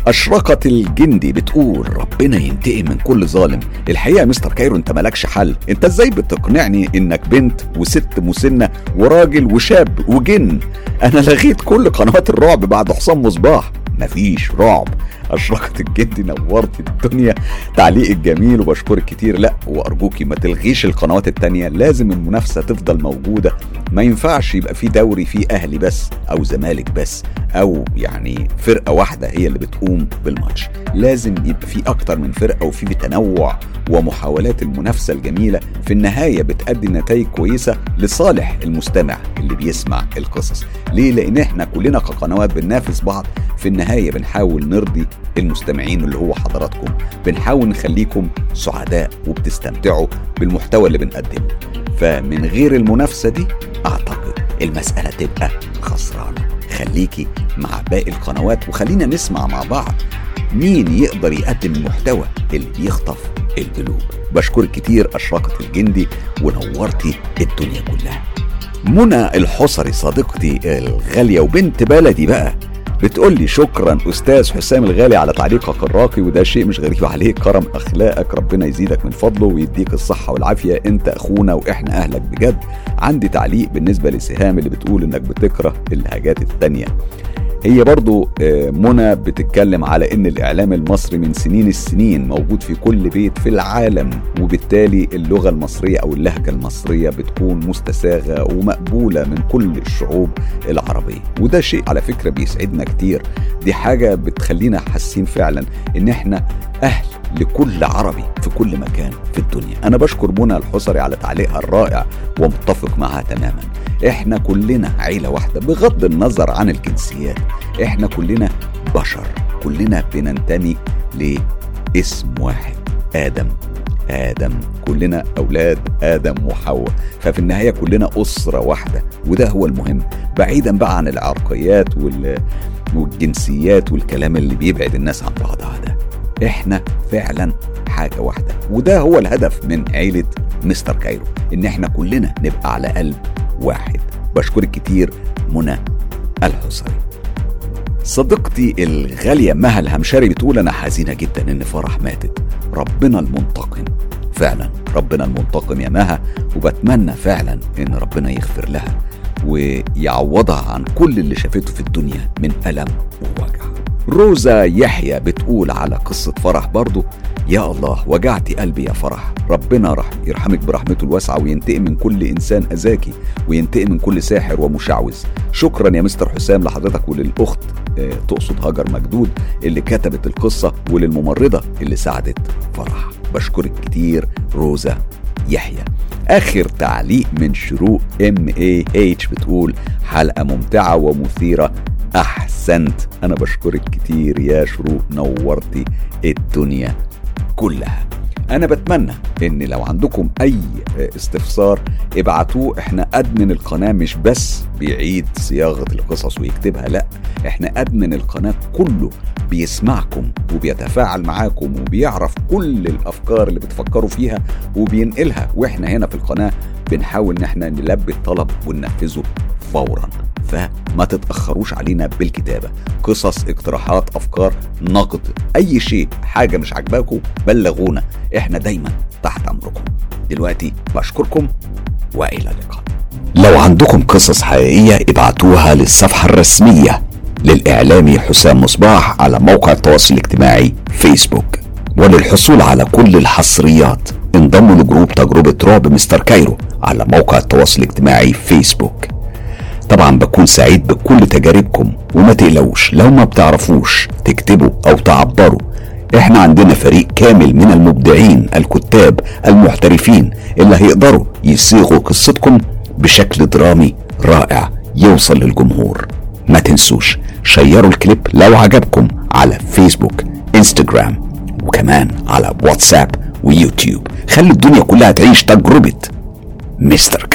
[0.07, 3.59] أشرقت الجندي بتقول ربنا ينتقم من كل ظالم.
[3.89, 5.55] الحقيقة يا مستر كايرو أنت مالكش حل.
[5.69, 10.59] أنت إزاي بتقنعني إنك بنت وست مسنة وراجل وشاب وجن؟
[11.03, 13.71] أنا لغيت كل قنوات الرعب بعد حسام مصباح.
[13.99, 14.87] مفيش رعب.
[15.31, 17.35] أشرقت الجندي نورت الدنيا.
[17.77, 19.39] تعليقك جميل وبشكرك كتير.
[19.39, 21.67] لا وارجوكي ما تلغيش القنوات التانية.
[21.67, 23.51] لازم المنافسة تفضل موجودة.
[23.91, 27.23] ما ينفعش يبقى في دوري فيه أهلي بس أو زمالك بس
[27.55, 30.69] أو يعني فرقة واحدة هي اللي بتقوم بالماتش.
[30.93, 33.59] لازم يبقى في أكتر من فرقة وفي تنوع
[33.89, 35.59] ومحاولات المنافسة الجميلة.
[35.85, 40.65] في النهاية بتأدي نتائج كويسة لصالح المستمع اللي بيسمع القصص.
[40.93, 43.25] ليه؟ لأن إحنا كلنا كقنوات بننافس بعض.
[43.57, 46.93] في النهاية بنحاول نرضي المستمعين اللي هو حضراتكم.
[47.25, 50.07] بنحاول نخليكم سعداء وبتستمتعوا
[50.39, 51.47] بالمحتوى اللي بنقدمه.
[51.97, 53.47] فمن غير المنافسة دي
[53.85, 55.49] أعتقد المسألة تبقى
[55.81, 56.47] خسرانة.
[56.77, 57.27] خليكي
[57.57, 59.93] مع باقي القنوات وخلينا نسمع مع بعض
[60.53, 62.23] مين يقدر يقدم المحتوى
[62.53, 63.17] اللي بيخطف
[63.57, 64.01] القلوب.
[64.35, 66.07] بشكرك كتير أشرقت الجندي
[66.41, 68.23] ونورتي الدنيا كلها.
[68.83, 72.55] منى الحصري صديقتي الغالية وبنت بلدي بقى.
[73.03, 77.39] بتقول لي شكرا أستاذ حسام الغالي على تعليقك الراقي وده شيء مش غريب عليك.
[77.39, 80.81] كرم أخلاقك ربنا يزيدك من فضله ويديك الصحة والعافية.
[80.85, 82.57] أنت أخونا وإحنا أهلك بجد.
[82.99, 86.85] عندي تعليق بالنسبة لسهام اللي بتقول إنك بتكره اللهجات التانية.
[87.63, 93.09] هي برضو آه، منى بتتكلم على إن الإعلام المصري من سنين السنين موجود في كل
[93.09, 94.09] بيت في العالم
[94.41, 100.29] وبالتالي اللغة المصرية أو اللهجة المصرية بتكون مستساغة ومقبولة من كل الشعوب
[100.69, 101.21] العربية.
[101.41, 103.21] وده شيء على فكرة بيسعدنا كتير.
[103.63, 105.63] دي حاجة بتخلينا حاسين فعلا
[105.95, 106.45] إن إحنا
[106.83, 107.05] أهل
[107.39, 109.75] لكل عربي في كل مكان في الدنيا.
[109.83, 112.05] أنا بشكر منى الحصري على تعليقها الرائع
[112.39, 113.61] ومتفق معها تماما.
[114.07, 117.37] إحنا كلنا عيلة واحدة بغض النظر عن الجنسيات.
[117.83, 118.49] إحنا كلنا
[118.95, 119.27] بشر
[119.63, 120.77] كلنا بننتمي
[121.95, 122.73] لاسم واحد
[123.15, 123.47] آدم
[124.09, 124.51] آدم
[124.87, 126.91] كلنا أولاد آدم وحواء.
[127.19, 130.03] ففي النهاية كلنا أسرة واحدة وده هو المهم.
[130.37, 132.37] بعيدا بقى عن العرقيات وال
[132.95, 135.97] والجنسيات والكلام اللي بيبعد الناس عن بعضها ده.
[136.47, 137.53] إحنا فعلا
[137.89, 140.23] حاجة واحدة وده هو الهدف من عيلة
[140.63, 141.23] مستر كايرو
[141.53, 143.17] إن إحنا كلنا نبقى على قلب
[143.61, 143.99] واحد.
[144.35, 145.13] بشكرك كتير
[145.49, 145.77] منى
[146.43, 146.93] الحصري.
[148.03, 152.39] صديقتي الغالية مها الهمشري بتقول أنا حزينة جدا إن فرح ماتت
[152.73, 153.85] ربنا المنتقم.
[154.33, 156.21] فعلا ربنا المنتقم يا مها
[156.55, 158.97] وبتمنى فعلا إن ربنا يغفر لها
[159.45, 162.87] ويعوضها عن كل اللي شافته في الدنيا من ألم
[163.21, 163.65] ووجع.
[164.09, 167.05] روزا يحيى بتقول على قصة فرح برضو
[167.51, 169.33] يا الله وجعتي قلبي يا فرح.
[169.49, 173.11] ربنا رح يرحمك برحمته الواسعة وينتقم من كل إنسان أذاكي
[173.47, 175.15] وينتقم من كل ساحر ومشعوذ.
[175.51, 177.59] شكرا يا مستر حسام لحضرتك وللأخت
[177.99, 179.29] آه، تقصد هاجر مجدود
[179.63, 182.37] اللي كتبت القصة وللممرضة اللي ساعدت
[182.73, 183.09] فرح.
[183.33, 184.97] بشكرك كتير روزا
[185.49, 185.85] يحيى.
[186.27, 189.73] آخر تعليق من شروق M A H بتقول
[190.05, 191.71] حلقة ممتعة ومثيرة.
[192.15, 193.01] أحسنت.
[193.23, 195.85] أنا بشكرك كتير يا شروق نورتي
[196.25, 196.95] الدنيا.
[197.55, 198.05] كلها.
[198.51, 199.13] أنا بتمنى
[199.43, 200.55] إن لو عندكم أي
[200.97, 201.79] استفسار
[202.17, 202.79] ابعتوه.
[202.79, 207.05] إحنا أدمن القناة مش بس بيعيد صياغة القصص ويكتبها لأ.
[207.47, 209.09] إحنا أدمن القناة كله
[209.49, 214.39] بيسمعكم وبيتفاعل معاكم وبيعرف كل الأفكار اللي بتفكروا فيها
[214.75, 215.49] وبينقلها.
[215.55, 216.51] وإحنا هنا في القناة
[216.91, 219.23] بنحاول إن إحنا نلبي الطلب وننفذه
[219.73, 220.09] فورا.
[220.51, 222.69] فما تتأخروش علينا بالكتابة.
[223.03, 225.19] قصص اقتراحات أفكار نقد
[225.55, 228.03] أي شيء حاجة مش عاجباكم بلغونا.
[228.37, 228.89] إحنا دايما
[229.23, 229.83] تحت أمركم.
[230.29, 231.47] دلوقتي بشكركم
[232.15, 232.83] وإلى اللقاء.
[233.35, 237.03] لو عندكم قصص حقيقية ابعتوها للصفحة الرسمية
[237.43, 241.59] للإعلامي حسام مصباح على موقع التواصل الاجتماعي فيسبوك.
[241.97, 248.33] وللحصول على كل الحصريات انضموا ل group تجربة رعب Mister Cairo على موقع التواصل الاجتماعي
[248.33, 249.05] فيسبوك.
[249.91, 255.59] طبعا بكون سعيد بكل تجاربكم وما تقلقوش لو ما بتعرفوش تكتبوا أو تعبروا
[256.17, 262.57] إحنا عندنا فريق كامل من المبدعين الكتاب المحترفين اللي هيقدروا يصيغوا قصتكم
[262.97, 263.95] بشكل درامي
[264.25, 266.07] رائع يوصل للجمهور.
[266.49, 270.23] ما تنسوش شيروا الكليب لو عجبكم على فيسبوك
[270.55, 271.31] إنستجرام
[271.63, 274.07] وكمان على واتساب ويوتيوب.
[274.29, 275.93] خلي الدنيا كلها تعيش تجربة
[276.79, 277.27] مستر